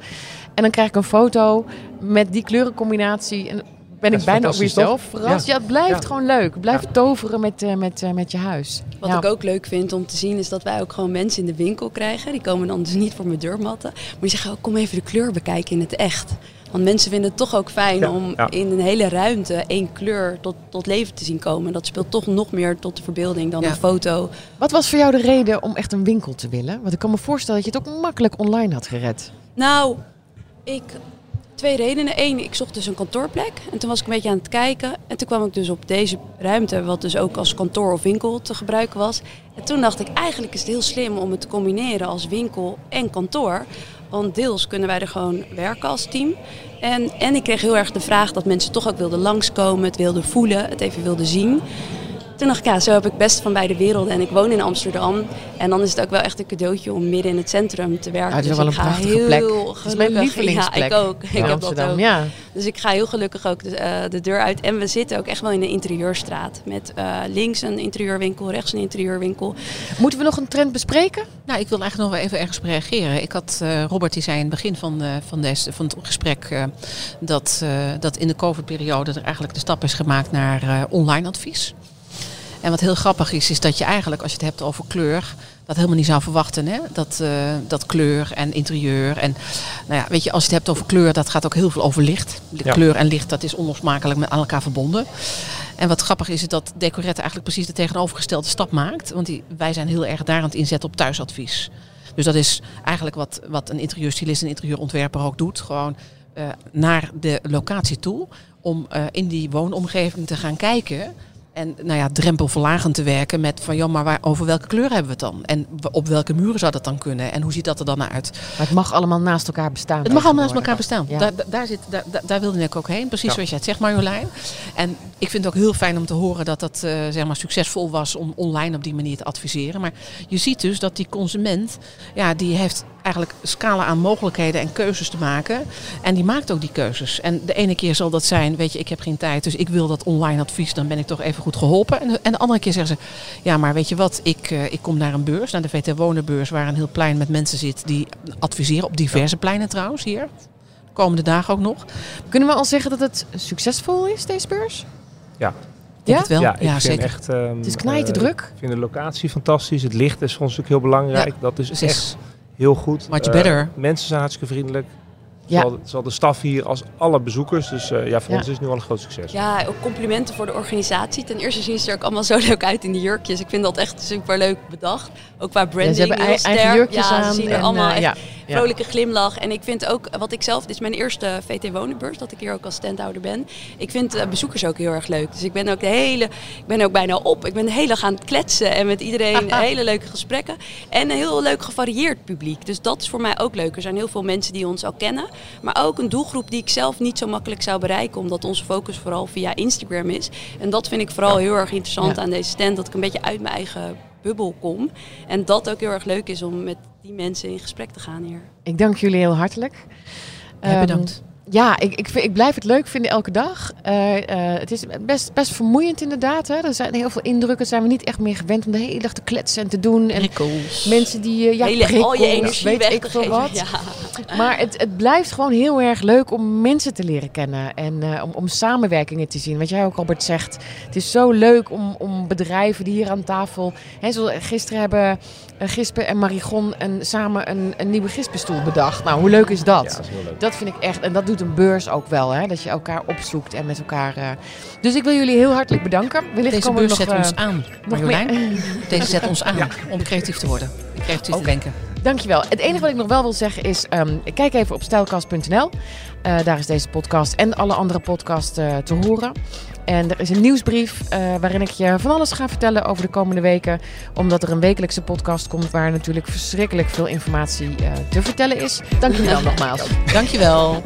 En 0.53 0.63
dan 0.63 0.71
krijg 0.71 0.87
ik 0.87 0.95
een 0.95 1.03
foto 1.03 1.65
met 1.99 2.31
die 2.31 2.43
kleurencombinatie. 2.43 3.49
En 3.49 3.61
ben 3.99 4.13
ik 4.13 4.23
bijna 4.23 4.47
ook 4.47 4.53
weer 4.55 4.69
fantastisch, 4.69 4.73
zelf 4.73 5.01
verrast. 5.09 5.45
Ja, 5.47 5.53
het 5.57 5.67
blijft 5.67 6.01
Ja. 6.01 6.07
gewoon 6.07 6.25
leuk. 6.25 6.51
Het 6.51 6.61
blijft 6.61 6.93
toveren 6.93 7.39
met, 7.39 7.61
eh, 7.63 7.73
met, 7.73 8.01
eh, 8.03 8.11
met 8.11 8.31
je 8.31 8.37
huis. 8.37 8.81
Wat 8.99 9.09
Ja. 9.09 9.17
ik 9.17 9.25
ook 9.25 9.43
leuk 9.43 9.65
vind 9.65 9.93
om 9.93 10.05
te 10.05 10.17
zien 10.17 10.37
is 10.37 10.49
dat 10.49 10.63
wij 10.63 10.81
ook 10.81 10.93
gewoon 10.93 11.11
mensen 11.11 11.39
in 11.39 11.45
de 11.45 11.63
winkel 11.63 11.89
krijgen. 11.89 12.31
Die 12.31 12.41
komen 12.41 12.67
dan 12.67 12.83
dus 12.83 12.93
niet 12.93 13.13
voor 13.13 13.27
mijn 13.27 13.39
deurmatten. 13.39 13.91
Maar 13.93 14.15
die 14.19 14.29
zeggen 14.29 14.51
ook 14.51 14.61
kom 14.61 14.75
even 14.75 14.95
de 14.95 15.03
kleur 15.03 15.31
bekijken 15.31 15.71
in 15.71 15.79
het 15.79 15.95
echt. 15.95 16.31
Want 16.71 16.83
mensen 16.83 17.11
vinden 17.11 17.29
het 17.29 17.37
toch 17.39 17.55
ook 17.55 17.69
fijn 17.69 17.99
Ja, 17.99 18.09
om 18.11 18.33
ja. 18.35 18.49
in 18.49 18.71
een 18.71 18.79
hele 18.79 19.09
ruimte 19.09 19.53
één 19.67 19.93
kleur 19.93 20.37
tot, 20.41 20.55
tot 20.69 20.85
leven 20.85 21.13
te 21.13 21.23
zien 21.23 21.39
komen. 21.39 21.73
Dat 21.73 21.85
speelt 21.85 22.11
toch 22.11 22.27
nog 22.27 22.51
meer 22.51 22.79
tot 22.79 22.97
de 22.97 23.03
verbeelding 23.03 23.51
dan 23.51 23.61
Ja. 23.61 23.69
een 23.69 23.75
foto. 23.75 24.29
Wat 24.57 24.71
was 24.71 24.89
voor 24.89 24.99
jou 24.99 25.11
de 25.11 25.21
reden 25.21 25.63
om 25.63 25.75
echt 25.75 25.93
een 25.93 26.03
winkel 26.03 26.35
te 26.35 26.49
willen? 26.49 26.79
Want 26.81 26.93
ik 26.93 26.99
kan 26.99 27.09
me 27.09 27.17
voorstellen 27.17 27.61
dat 27.63 27.73
je 27.73 27.79
het 27.79 27.87
ook 27.89 28.01
makkelijk 28.01 28.39
online 28.39 28.73
had 28.73 28.87
gered. 28.87 29.31
Nou, 29.53 29.95
ik 30.63 30.83
Twee 31.57 31.75
redenen. 31.75 32.13
Eén, 32.15 32.39
ik 32.43 32.55
zocht 32.55 32.73
dus 32.73 32.85
een 32.85 32.93
kantoorplek. 32.93 33.51
En 33.71 33.77
toen 33.77 33.89
was 33.89 33.99
ik 33.99 34.07
een 34.07 34.13
beetje 34.13 34.29
aan 34.29 34.37
het 34.37 34.49
kijken. 34.49 34.93
En 35.07 35.17
toen 35.17 35.27
kwam 35.27 35.45
ik 35.45 35.53
dus 35.53 35.69
op 35.69 35.87
deze 35.87 36.17
ruimte, 36.37 36.83
wat 36.83 37.01
dus 37.01 37.17
ook 37.17 37.37
als 37.37 37.53
kantoor 37.53 37.93
of 37.93 38.01
winkel 38.01 38.41
te 38.41 38.53
gebruiken 38.53 38.99
was. 38.99 39.21
En 39.55 39.63
toen 39.63 39.81
dacht 39.81 39.99
ik, 39.99 40.07
eigenlijk 40.13 40.53
is 40.53 40.59
het 40.59 40.69
heel 40.69 40.81
slim 40.81 41.17
om 41.17 41.31
het 41.31 41.41
te 41.41 41.47
combineren 41.47 42.07
als 42.07 42.27
winkel 42.27 42.77
en 42.89 43.09
kantoor. 43.09 43.65
Want 44.09 44.35
deels 44.35 44.67
kunnen 44.67 44.87
wij 44.87 44.99
er 44.99 45.07
gewoon 45.07 45.43
werken 45.55 45.89
als 45.89 46.05
team. 46.05 46.35
En, 46.81 47.11
en 47.11 47.35
ik 47.35 47.43
kreeg 47.43 47.61
heel 47.61 47.77
erg 47.77 47.91
de 47.91 47.99
vraag 47.99 48.31
dat 48.31 48.45
mensen 48.45 48.71
toch 48.71 48.87
ook 48.87 48.97
wilden 48.97 49.19
langskomen, 49.19 49.85
het 49.85 49.97
wilden 49.97 50.23
voelen, 50.23 50.69
het 50.69 50.81
even 50.81 51.03
wilden 51.03 51.25
zien. 51.25 51.61
Toen 52.37 52.47
dacht 52.47 52.59
ik, 52.59 52.65
ja, 52.65 52.79
zo 52.79 52.91
heb 52.91 53.05
ik 53.05 53.17
best 53.17 53.41
van 53.41 53.53
beide 53.53 53.75
werelden. 53.77 54.13
En 54.13 54.21
ik 54.21 54.29
woon 54.29 54.51
in 54.51 54.61
Amsterdam. 54.61 55.25
En 55.57 55.69
dan 55.69 55.81
is 55.81 55.89
het 55.89 56.01
ook 56.01 56.09
wel 56.09 56.21
echt 56.21 56.39
een 56.39 56.45
cadeautje 56.45 56.93
om 56.93 57.09
midden 57.09 57.31
in 57.31 57.37
het 57.37 57.49
centrum 57.49 57.99
te 57.99 58.11
werken. 58.11 58.29
Ja, 58.29 58.35
het 58.35 58.43
is 58.45 58.49
dus 58.49 58.57
wel 58.57 58.67
ik 58.67 58.71
een 58.71 58.77
ga 58.77 58.87
prachtige 58.87 59.13
heel 59.13 59.25
plek. 59.25 59.39
gelukkig. 59.43 59.83
Het 59.83 59.91
is 59.91 59.97
mijn 59.97 60.11
lievelingsplek. 60.11 60.91
Ja, 60.91 60.97
ik 60.97 61.03
ook. 61.07 61.23
Ik 61.23 61.29
heb 61.29 61.49
Amsterdam. 61.51 61.85
dat 61.85 61.93
ook. 61.93 61.99
Ja. 61.99 62.23
Dus 62.51 62.65
ik 62.65 62.77
ga 62.77 62.89
heel 62.89 63.07
gelukkig 63.07 63.45
ook 63.47 63.63
de, 63.63 63.75
eh, 63.75 64.09
de 64.09 64.21
deur 64.21 64.39
uit. 64.41 64.59
En 64.59 64.79
we 64.79 64.87
zitten 64.87 65.17
ook 65.17 65.27
echt 65.27 65.41
wel 65.41 65.51
in 65.51 65.61
een 65.61 65.69
interieurstraat. 65.69 66.61
Met 66.65 66.91
eh, 66.95 67.15
links 67.27 67.61
een 67.61 67.79
interieurwinkel, 67.79 68.51
rechts 68.51 68.73
een 68.73 68.79
interieurwinkel. 68.79 69.55
Moeten 69.97 70.19
we 70.19 70.25
nog 70.25 70.37
een 70.37 70.47
trend 70.47 70.71
bespreken? 70.71 71.23
Nou, 71.45 71.59
ik 71.59 71.67
wil 71.67 71.79
eigenlijk 71.79 72.09
nog 72.09 72.19
wel 72.19 72.27
even 72.27 72.39
ergens 72.39 72.57
op 72.57 72.63
reageren. 72.63 73.21
Ik 73.21 73.31
had, 73.31 73.59
eh, 73.61 73.83
Robert 73.83 74.13
die 74.13 74.23
zei 74.23 74.35
in 74.35 74.41
het 74.45 74.51
begin 74.51 74.75
van, 74.75 75.01
eh, 75.01 75.09
van, 75.27 75.41
deze, 75.41 75.73
van 75.73 75.85
het 75.85 75.95
gesprek 76.01 76.47
eh, 76.49 76.63
dat, 77.19 77.59
eh, 77.63 77.69
dat 77.99 78.17
in 78.17 78.27
de 78.27 78.35
COVID-periode 78.35 79.11
er 79.11 79.23
eigenlijk 79.23 79.53
de 79.53 79.59
stap 79.59 79.83
is 79.83 79.93
gemaakt 79.93 80.31
naar 80.31 80.61
eh, 80.63 80.83
online 80.89 81.27
advies. 81.27 81.73
En 82.61 82.69
wat 82.71 82.79
heel 82.79 82.95
grappig 82.95 83.31
is, 83.31 83.49
is 83.49 83.59
dat 83.59 83.77
je 83.77 83.83
eigenlijk, 83.83 84.21
als 84.21 84.31
je 84.31 84.37
het 84.37 84.47
hebt 84.47 84.61
over 84.61 84.83
kleur, 84.87 85.35
dat 85.65 85.75
helemaal 85.75 85.97
niet 85.97 86.05
zou 86.05 86.21
verwachten. 86.21 86.67
Hè? 86.67 86.79
Dat, 86.91 87.19
eh, 87.21 87.29
dat 87.67 87.85
kleur 87.85 88.31
en 88.33 88.53
interieur. 88.53 89.17
En 89.17 89.35
nou 89.87 90.01
ja, 90.01 90.05
weet 90.09 90.23
je, 90.23 90.31
als 90.31 90.45
je 90.45 90.49
het 90.49 90.57
hebt 90.57 90.69
over 90.69 90.85
kleur, 90.85 91.13
dat 91.13 91.29
gaat 91.29 91.45
ook 91.45 91.53
heel 91.53 91.69
veel 91.69 91.83
over 91.83 92.03
licht. 92.03 92.41
Ja. 92.49 92.71
Kleur 92.71 92.95
en 92.95 93.07
licht, 93.07 93.29
dat 93.29 93.43
is 93.43 93.53
onlosmakelijk 93.53 94.19
met 94.19 94.29
aan 94.29 94.39
elkaar 94.39 94.61
verbonden. 94.61 95.05
En 95.75 95.87
wat 95.87 96.01
grappig 96.01 96.29
is, 96.29 96.41
is 96.41 96.47
dat 96.47 96.73
Decorette 96.77 97.21
eigenlijk 97.21 97.43
precies 97.43 97.67
de 97.67 97.73
tegenovergestelde 97.73 98.47
stap 98.47 98.71
maakt. 98.71 99.11
Want 99.11 99.25
die, 99.25 99.43
wij 99.57 99.73
zijn 99.73 99.87
heel 99.87 100.05
erg 100.05 100.23
daar 100.23 100.37
aan 100.37 100.43
het 100.43 100.55
inzetten 100.55 100.89
op 100.89 100.95
thuisadvies. 100.95 101.69
Dus 102.15 102.25
dat 102.25 102.35
is 102.35 102.61
eigenlijk 102.83 103.15
wat, 103.15 103.39
wat 103.47 103.69
een 103.69 103.79
interieurstylist 103.79 104.41
en 104.41 104.47
interieurontwerper 104.47 105.21
ook 105.21 105.37
doet. 105.37 105.59
Gewoon 105.59 105.95
eh, 106.33 106.49
naar 106.71 107.09
de 107.19 107.39
locatie 107.43 107.99
toe 107.99 108.27
om 108.61 108.85
eh, 108.89 109.05
in 109.11 109.27
die 109.27 109.49
woonomgeving 109.49 110.27
te 110.27 110.35
gaan 110.35 110.55
kijken. 110.55 111.15
En 111.57 111.75
nou 111.83 111.99
ja, 111.99 112.09
drempelverlagend 112.13 112.93
te 112.95 113.03
werken 113.03 113.39
met 113.39 113.59
van 113.63 113.75
ja, 113.75 113.87
maar 113.87 114.03
waar, 114.03 114.17
over 114.21 114.45
welke 114.45 114.67
kleur 114.67 114.89
hebben 114.89 115.03
we 115.05 115.09
het 115.09 115.19
dan? 115.19 115.43
En 115.45 115.67
op 115.91 116.07
welke 116.07 116.33
muren 116.33 116.59
zou 116.59 116.71
dat 116.71 116.83
dan 116.83 116.97
kunnen? 116.97 117.31
En 117.31 117.41
hoe 117.41 117.53
ziet 117.53 117.65
dat 117.65 117.79
er 117.79 117.85
dan 117.85 118.03
uit? 118.03 118.31
Maar 118.31 118.65
het 118.67 118.75
mag 118.75 118.93
allemaal 118.93 119.19
naast 119.19 119.47
elkaar 119.47 119.71
bestaan. 119.71 120.03
Het 120.03 120.13
mag 120.13 120.23
allemaal 120.25 120.43
naast 120.43 120.55
elkaar 120.55 120.75
bestaan. 120.75 121.05
Ja. 121.09 121.17
Daar, 121.17 121.31
daar, 121.47 121.67
zit, 121.67 121.79
daar, 121.89 122.03
daar- 122.25 122.39
wilde 122.39 122.63
ik 122.63 122.75
ook 122.75 122.87
heen. 122.87 123.07
Precies 123.07 123.27
Ja. 123.27 123.33
zoals 123.33 123.49
jij 123.49 123.57
het 123.57 123.67
zegt, 123.67 123.79
Marjolein. 123.79 124.27
En 124.75 124.97
ik 125.17 125.29
vind 125.29 125.43
het 125.43 125.53
ook 125.53 125.59
heel 125.61 125.73
fijn 125.73 125.97
om 125.97 126.05
te 126.05 126.13
horen 126.13 126.45
dat 126.45 126.59
dat 126.59 126.81
eh, 126.83 126.91
zeg 127.09 127.25
maar 127.25 127.35
succesvol 127.35 127.89
was 127.89 128.15
om 128.15 128.33
online 128.35 128.75
op 128.75 128.83
die 128.83 128.95
manier 128.95 129.17
te 129.17 129.23
adviseren. 129.23 129.81
Maar 129.81 129.93
je 130.27 130.37
ziet 130.37 130.61
dus 130.61 130.79
dat 130.79 130.95
die 130.95 131.07
consument, 131.09 131.77
ja, 132.15 132.33
die 132.33 132.55
heeft 132.55 132.83
eigenlijk 133.07 133.33
scala 133.43 133.85
aan 133.85 133.99
mogelijkheden 133.99 134.61
en 134.61 134.71
keuzes 134.73 135.09
te 135.09 135.17
maken. 135.17 135.65
En 136.01 136.13
die 136.15 136.23
maakt 136.23 136.51
ook 136.51 136.61
die 136.61 136.71
keuzes. 136.71 137.21
En 137.21 137.41
de 137.45 137.53
ene 137.53 137.75
keer 137.75 137.95
zal 137.95 138.09
dat 138.09 138.23
zijn, 138.23 138.55
weet 138.55 138.73
je, 138.73 138.79
ik 138.79 138.87
heb 138.87 138.99
geen 138.99 139.17
tijd, 139.17 139.43
dus 139.43 139.55
ik 139.55 139.69
wil 139.69 139.87
dat 139.87 140.03
online 140.03 140.41
advies, 140.41 140.73
dan 140.73 140.87
ben 140.87 140.97
ik 140.97 141.07
toch 141.07 141.21
even 141.21 141.41
goed 141.43 141.55
geholpen. 141.55 142.01
En, 142.01 142.19
en 142.21 142.31
de 142.31 142.37
andere 142.37 142.59
keer 142.59 142.73
zeggen 142.73 142.97
ze, 142.97 143.03
ja, 143.41 143.57
maar 143.57 143.73
weet 143.73 143.89
je 143.89 143.95
wat, 143.95 144.19
ik, 144.23 144.51
eh, 144.51 144.65
ik 144.65 144.79
kom 144.81 144.97
naar 144.97 145.13
een 145.13 145.23
beurs, 145.23 145.51
naar 145.51 145.61
de 145.61 145.69
VT 145.69 145.95
Wonenbeurs, 145.95 146.49
waar 146.49 146.67
een 146.67 146.75
heel 146.75 146.89
plein 146.91 147.17
met 147.17 147.29
mensen 147.29 147.57
zit 147.57 147.81
die 147.85 148.07
adviseren, 148.39 148.83
op 148.83 148.97
diverse 148.97 149.37
pleinen 149.37 149.69
trouwens 149.69 150.03
hier. 150.03 150.21
De 150.85 150.93
komende 150.93 151.21
dagen 151.23 151.53
ook 151.53 151.59
nog. 151.59 151.85
Kunnen 152.29 152.49
we 152.49 152.55
al 152.55 152.65
zeggen 152.65 152.89
dat 152.89 152.99
het 152.99 153.25
succesvol 153.35 154.07
is, 154.07 154.25
deze 154.25 154.47
beurs? 154.47 154.85
Ja. 155.37 155.53
Ja? 156.03 156.23
wel. 156.27 156.41
Ja, 156.41 156.55
Ja, 156.59 156.75
ik 156.75 156.81
vind 156.81 156.81
zeker. 156.81 157.03
echt... 157.03 157.29
ehm, 157.29 157.57
Het 157.57 157.65
is 157.65 157.75
knijten 157.75 158.13
eh, 158.13 158.19
druk. 158.21 158.39
Ik 158.53 158.59
vind 158.59 158.71
de 158.71 158.77
locatie 158.77 159.29
fantastisch. 159.29 159.83
Het 159.83 159.93
licht 159.93 160.21
is 160.21 160.33
voor 160.33 160.41
ons 160.45 160.57
natuurlijk 160.57 160.81
heel 160.81 160.91
belangrijk. 160.91 161.33
dat 161.39 161.59
is 161.59 161.81
echt 161.81 162.17
heel 162.57 162.75
goed. 162.75 163.09
Much 163.09 163.19
Eh, 163.21 163.31
better. 163.31 163.69
mensen 163.73 164.07
zijn 164.07 164.19
hartstikke 164.19 164.53
vriendelijk. 164.53 164.85
Ja. 165.45 165.61
Zowel, 165.61 165.79
zowel 165.83 166.03
de 166.03 166.09
staf 166.09 166.41
hier 166.41 166.65
als 166.67 166.81
alle 166.97 167.19
bezoekers. 167.19 167.69
Dus 167.69 167.91
eh, 167.91 168.07
ja, 168.07 168.19
voor 168.21 168.31
Ja. 168.31 168.37
ons 168.37 168.47
is 168.47 168.53
het 168.53 168.61
nu 168.61 168.67
al 168.67 168.73
een 168.73 168.81
groot 168.81 168.99
succes. 168.99 169.31
Ja, 169.31 169.65
ook 169.67 169.81
complimenten 169.81 170.35
voor 170.35 170.45
de 170.45 170.53
organisatie. 170.53 171.23
Ten 171.23 171.37
eerste 171.37 171.61
zien 171.61 171.79
ze 171.79 171.89
er 171.89 171.95
ook 171.95 172.03
allemaal 172.03 172.23
zo 172.23 172.37
leuk 172.47 172.63
uit 172.63 172.83
in 172.83 172.91
die 172.91 173.01
jurkjes. 173.01 173.39
Ik 173.39 173.49
vind 173.49 173.63
dat 173.63 173.77
echt 173.77 174.01
super 174.01 174.37
leuk 174.37 174.57
bedacht. 174.69 175.09
Ook 175.39 175.49
qua 175.49 175.65
branding. 175.65 175.97
Ja, 175.97 176.03
ze 176.03 176.07
hebben 176.09 176.25
heel 176.25 176.35
ei- 176.35 176.43
eigen 176.43 176.59
sterk. 176.61 176.75
jurkjes 176.75 177.09
ja, 177.09 177.15
aan. 177.15 177.33
Ze 177.33 177.41
zien 177.41 177.49
er 177.49 177.55
en, 177.55 177.61
allemaal 177.61 177.89
eh, 177.89 177.91
echt 177.93 178.01
ja, 178.01 178.13
ja. 178.15 178.36
Vrolijke 178.47 178.83
glimlach. 178.83 179.37
En 179.37 179.51
ik 179.51 179.63
vind 179.63 179.85
ook, 179.85 180.07
wat 180.17 180.31
ik 180.31 180.43
zelf, 180.43 180.61
dit 180.61 180.69
is 180.69 180.79
mijn 180.79 180.93
eerste 180.93 181.39
VT 181.45 181.71
Wonenbeurs, 181.71 182.17
dat 182.17 182.31
ik 182.31 182.39
hier 182.39 182.53
ook 182.53 182.65
als 182.65 182.75
standhouder 182.75 183.21
ben. 183.21 183.47
Ik 183.77 183.91
vind 183.91 184.15
eh, 184.15 184.27
bezoekers 184.27 184.65
ook 184.65 184.77
heel 184.77 184.91
erg 184.91 185.07
leuk. 185.07 185.31
Dus 185.31 185.43
ik 185.43 185.53
ben 185.53 185.67
ook 185.67 185.79
de 185.79 185.85
hele, 185.85 186.23
ik 186.57 186.65
ben 186.67 186.81
ook 186.81 186.91
bijna 186.91 187.15
op. 187.15 187.45
Ik 187.45 187.53
ben 187.53 187.65
de 187.65 187.71
hele 187.71 187.87
dag 187.87 188.03
aan 188.03 188.13
het 188.13 188.23
kletsen 188.23 188.75
en 188.75 188.87
met 188.87 189.01
iedereen 189.01 189.53
hele 189.53 189.83
leuke 189.83 190.07
gesprekken. 190.07 190.55
En 190.89 191.09
een 191.09 191.17
heel 191.17 191.41
leuk 191.41 191.61
gevarieerd 191.63 192.25
publiek. 192.25 192.65
Dus 192.65 192.81
dat 192.81 193.01
is 193.01 193.09
voor 193.09 193.21
mij 193.21 193.39
ook 193.39 193.55
leuk. 193.55 193.75
Er 193.75 193.81
zijn 193.81 193.95
heel 193.95 194.07
veel 194.07 194.23
mensen 194.23 194.53
die 194.53 194.67
ons 194.67 194.83
al 194.83 194.93
kennen. 194.93 195.25
Maar 195.61 195.85
ook 195.85 195.99
een 195.99 196.09
doelgroep 196.09 196.51
die 196.51 196.61
ik 196.61 196.69
zelf 196.69 196.99
niet 196.99 197.17
zo 197.17 197.27
makkelijk 197.27 197.61
zou 197.61 197.79
bereiken. 197.79 198.21
Omdat 198.21 198.45
onze 198.45 198.63
focus 198.65 198.97
vooral 198.97 199.25
via 199.25 199.55
Instagram 199.55 200.09
is. 200.09 200.29
En 200.59 200.69
dat 200.69 200.87
vind 200.87 201.01
ik 201.01 201.11
vooral 201.11 201.37
heel 201.37 201.53
erg 201.55 201.71
interessant 201.71 202.15
Ja. 202.15 202.21
aan 202.21 202.29
deze 202.29 202.49
stand. 202.49 202.75
Dat 202.75 202.87
ik 202.87 202.93
een 202.93 202.99
beetje 202.99 203.21
uit 203.21 203.41
mijn 203.41 203.55
eigen 203.55 203.97
bubbel 204.27 204.55
kom. 204.59 204.89
En 205.27 205.45
dat 205.45 205.69
ook 205.69 205.79
heel 205.79 205.91
erg 205.91 206.03
leuk 206.05 206.29
is 206.29 206.41
om 206.41 206.63
met 206.63 206.77
die 207.01 207.13
mensen 207.13 207.49
in 207.49 207.59
gesprek 207.59 207.91
te 207.91 207.99
gaan 207.99 208.23
hier. 208.23 208.41
Ik 208.63 208.77
dank 208.77 208.97
jullie 208.97 209.17
heel 209.19 209.35
hartelijk. 209.35 209.85
Ja, 210.61 210.69
Ehm, 210.69 210.79
bedankt. 210.79 211.23
Ja, 211.49 211.79
ik, 211.79 211.95
ik, 211.95 212.09
ik 212.09 212.33
blijf 212.33 212.55
het 212.55 212.63
leuk 212.63 212.87
vinden 212.87 213.11
elke 213.11 213.31
dag. 213.31 213.71
Eh, 213.81 214.17
eh, 214.17 214.59
het 214.59 214.71
is 214.71 214.83
best, 215.01 215.33
best 215.33 215.51
vermoeiend 215.51 216.01
inderdaad. 216.01 216.47
Hè? 216.47 216.55
Er 216.55 216.73
zijn 216.73 216.93
heel 216.93 217.09
veel 217.09 217.21
indrukken. 217.21 217.65
Zijn 217.65 217.81
we 217.81 217.87
niet 217.87 218.03
echt 218.03 218.19
meer 218.19 218.35
gewend 218.35 218.65
om 218.65 218.71
de 218.71 218.77
hele 218.77 218.99
dag 218.99 219.13
te 219.13 219.21
kletsen 219.21 219.63
en 219.63 219.69
te 219.69 219.79
doen. 219.79 220.09
En 220.09 220.19
Prikkels. 220.19 220.85
mensen 220.85 221.21
die 221.21 221.49
eh, 221.49 221.57
ja, 221.57 221.65
Hele, 221.65 222.03
al 222.03 222.13
je 222.13 222.27
energie 222.27 222.65
weet 222.65 222.77
weg 222.77 222.91
ik 222.91 223.01
te 223.01 223.09
veel 223.09 223.21
geven. 223.21 223.37
wat. 223.37 223.51
Ja. 223.53 224.35
Maar 224.37 224.57
het, 224.57 224.77
het 224.77 224.97
blijft 224.97 225.31
gewoon 225.31 225.51
heel 225.51 225.81
erg 225.81 226.01
leuk 226.01 226.31
om 226.31 226.61
mensen 226.61 226.93
te 226.93 227.03
leren 227.03 227.31
kennen. 227.31 227.73
En 227.73 228.03
eh, 228.03 228.23
om, 228.23 228.31
om 228.33 228.47
samenwerkingen 228.47 229.27
te 229.27 229.37
zien. 229.37 229.57
Wat 229.57 229.69
jij 229.69 229.85
ook, 229.85 229.95
Robert, 229.95 230.23
zegt. 230.23 230.57
Het 230.85 230.95
is 230.95 231.11
zo 231.11 231.31
leuk 231.31 231.71
om, 231.71 231.95
om 231.99 232.27
bedrijven 232.27 232.83
die 232.83 232.93
hier 232.93 233.09
aan 233.09 233.23
tafel... 233.23 233.73
Hè, 233.99 234.11
zoals 234.11 234.31
gisteren 234.39 234.79
hebben 234.79 235.19
uh, 235.61 235.67
Gispe 235.67 236.03
en 236.03 236.17
Marigon 236.17 236.73
een, 236.77 237.05
samen 237.05 237.49
een, 237.49 237.73
een 237.77 237.89
nieuwe 237.89 238.09
gispenstoel 238.09 238.61
bedacht. 238.61 239.03
Nou, 239.03 239.19
hoe 239.19 239.29
leuk 239.29 239.49
is 239.49 239.63
dat? 239.63 239.83
Ja, 239.83 239.89
dat 239.89 240.05
is 240.05 240.09
heel 240.09 240.23
leuk. 240.23 240.39
Dat 240.39 240.55
vind 240.55 240.69
ik 240.75 240.83
echt, 240.83 240.99
en 240.99 241.13
dat 241.13 241.25
doet 241.25 241.36
een 241.41 241.53
beurs 241.53 241.89
ook 241.89 242.07
wel, 242.07 242.31
hè? 242.31 242.47
dat 242.47 242.61
je 242.61 242.69
elkaar 242.69 243.01
opzoekt 243.05 243.53
en 243.53 243.65
met 243.65 243.77
elkaar. 243.79 244.17
eh. 244.17 244.29
Dus 244.81 244.95
ik 244.95 245.03
wil 245.03 245.13
jullie 245.13 245.37
heel 245.37 245.53
hartelijk 245.53 245.83
bedanken. 245.83 246.23
Wellicht 246.35 246.55
Deze 246.55 246.71
beurs 246.71 246.89
nog, 246.89 246.97
zet 246.97 247.09
eh, 247.09 247.17
ons 247.17 247.35
aan, 247.35 247.65
Marjolein. 247.89 248.57
Deze 248.89 249.05
zet 249.07 249.27
ons 249.27 249.43
aan 249.43 249.55
om 249.89 250.03
creatief 250.03 250.37
te 250.37 250.47
worden. 250.47 250.71
Creatief 250.99 251.35
te 251.35 251.43
denken. 251.43 251.73
Dankjewel. 252.01 252.43
Het 252.49 252.59
enige 252.59 252.79
wat 252.79 252.89
ik 252.89 252.95
nog 252.95 253.07
wel 253.07 253.21
wil 253.21 253.33
zeggen 253.33 253.63
is, 253.63 253.85
ehm, 253.89 254.17
kijk 254.33 254.53
even 254.53 254.75
op 254.75 254.83
stijlkast.nl. 254.83 255.69
Eh, 256.21 256.35
daar 256.43 256.59
is 256.59 256.65
deze 256.65 256.87
podcast 256.89 257.33
en 257.33 257.53
alle 257.53 257.73
andere 257.73 257.99
podcasts 257.99 258.53
te 258.83 258.93
horen. 259.01 259.31
En 259.87 260.09
er 260.09 260.19
is 260.19 260.29
een 260.29 260.41
nieuwsbrief 260.41 261.09
eh, 261.09 261.35
waarin 261.39 261.61
ik 261.61 261.69
je 261.69 261.95
van 261.99 262.11
alles 262.11 262.31
ga 262.31 262.47
vertellen 262.47 262.85
over 262.85 263.03
de 263.03 263.09
komende 263.09 263.41
weken. 263.41 263.79
Omdat 264.13 264.43
er 264.43 264.51
een 264.51 264.59
wekelijkse 264.59 265.01
podcast 265.01 265.47
komt 265.47 265.71
waar 265.71 265.91
natuurlijk 265.91 266.27
verschrikkelijk 266.27 266.89
veel 266.89 267.05
informatie 267.05 267.75
eh, 267.75 267.91
te 268.09 268.21
vertellen 268.21 268.57
is. 268.61 268.81
Dankjewel 268.99 269.41
nogmaals. 269.49 269.87
Dankjewel. 270.13 270.81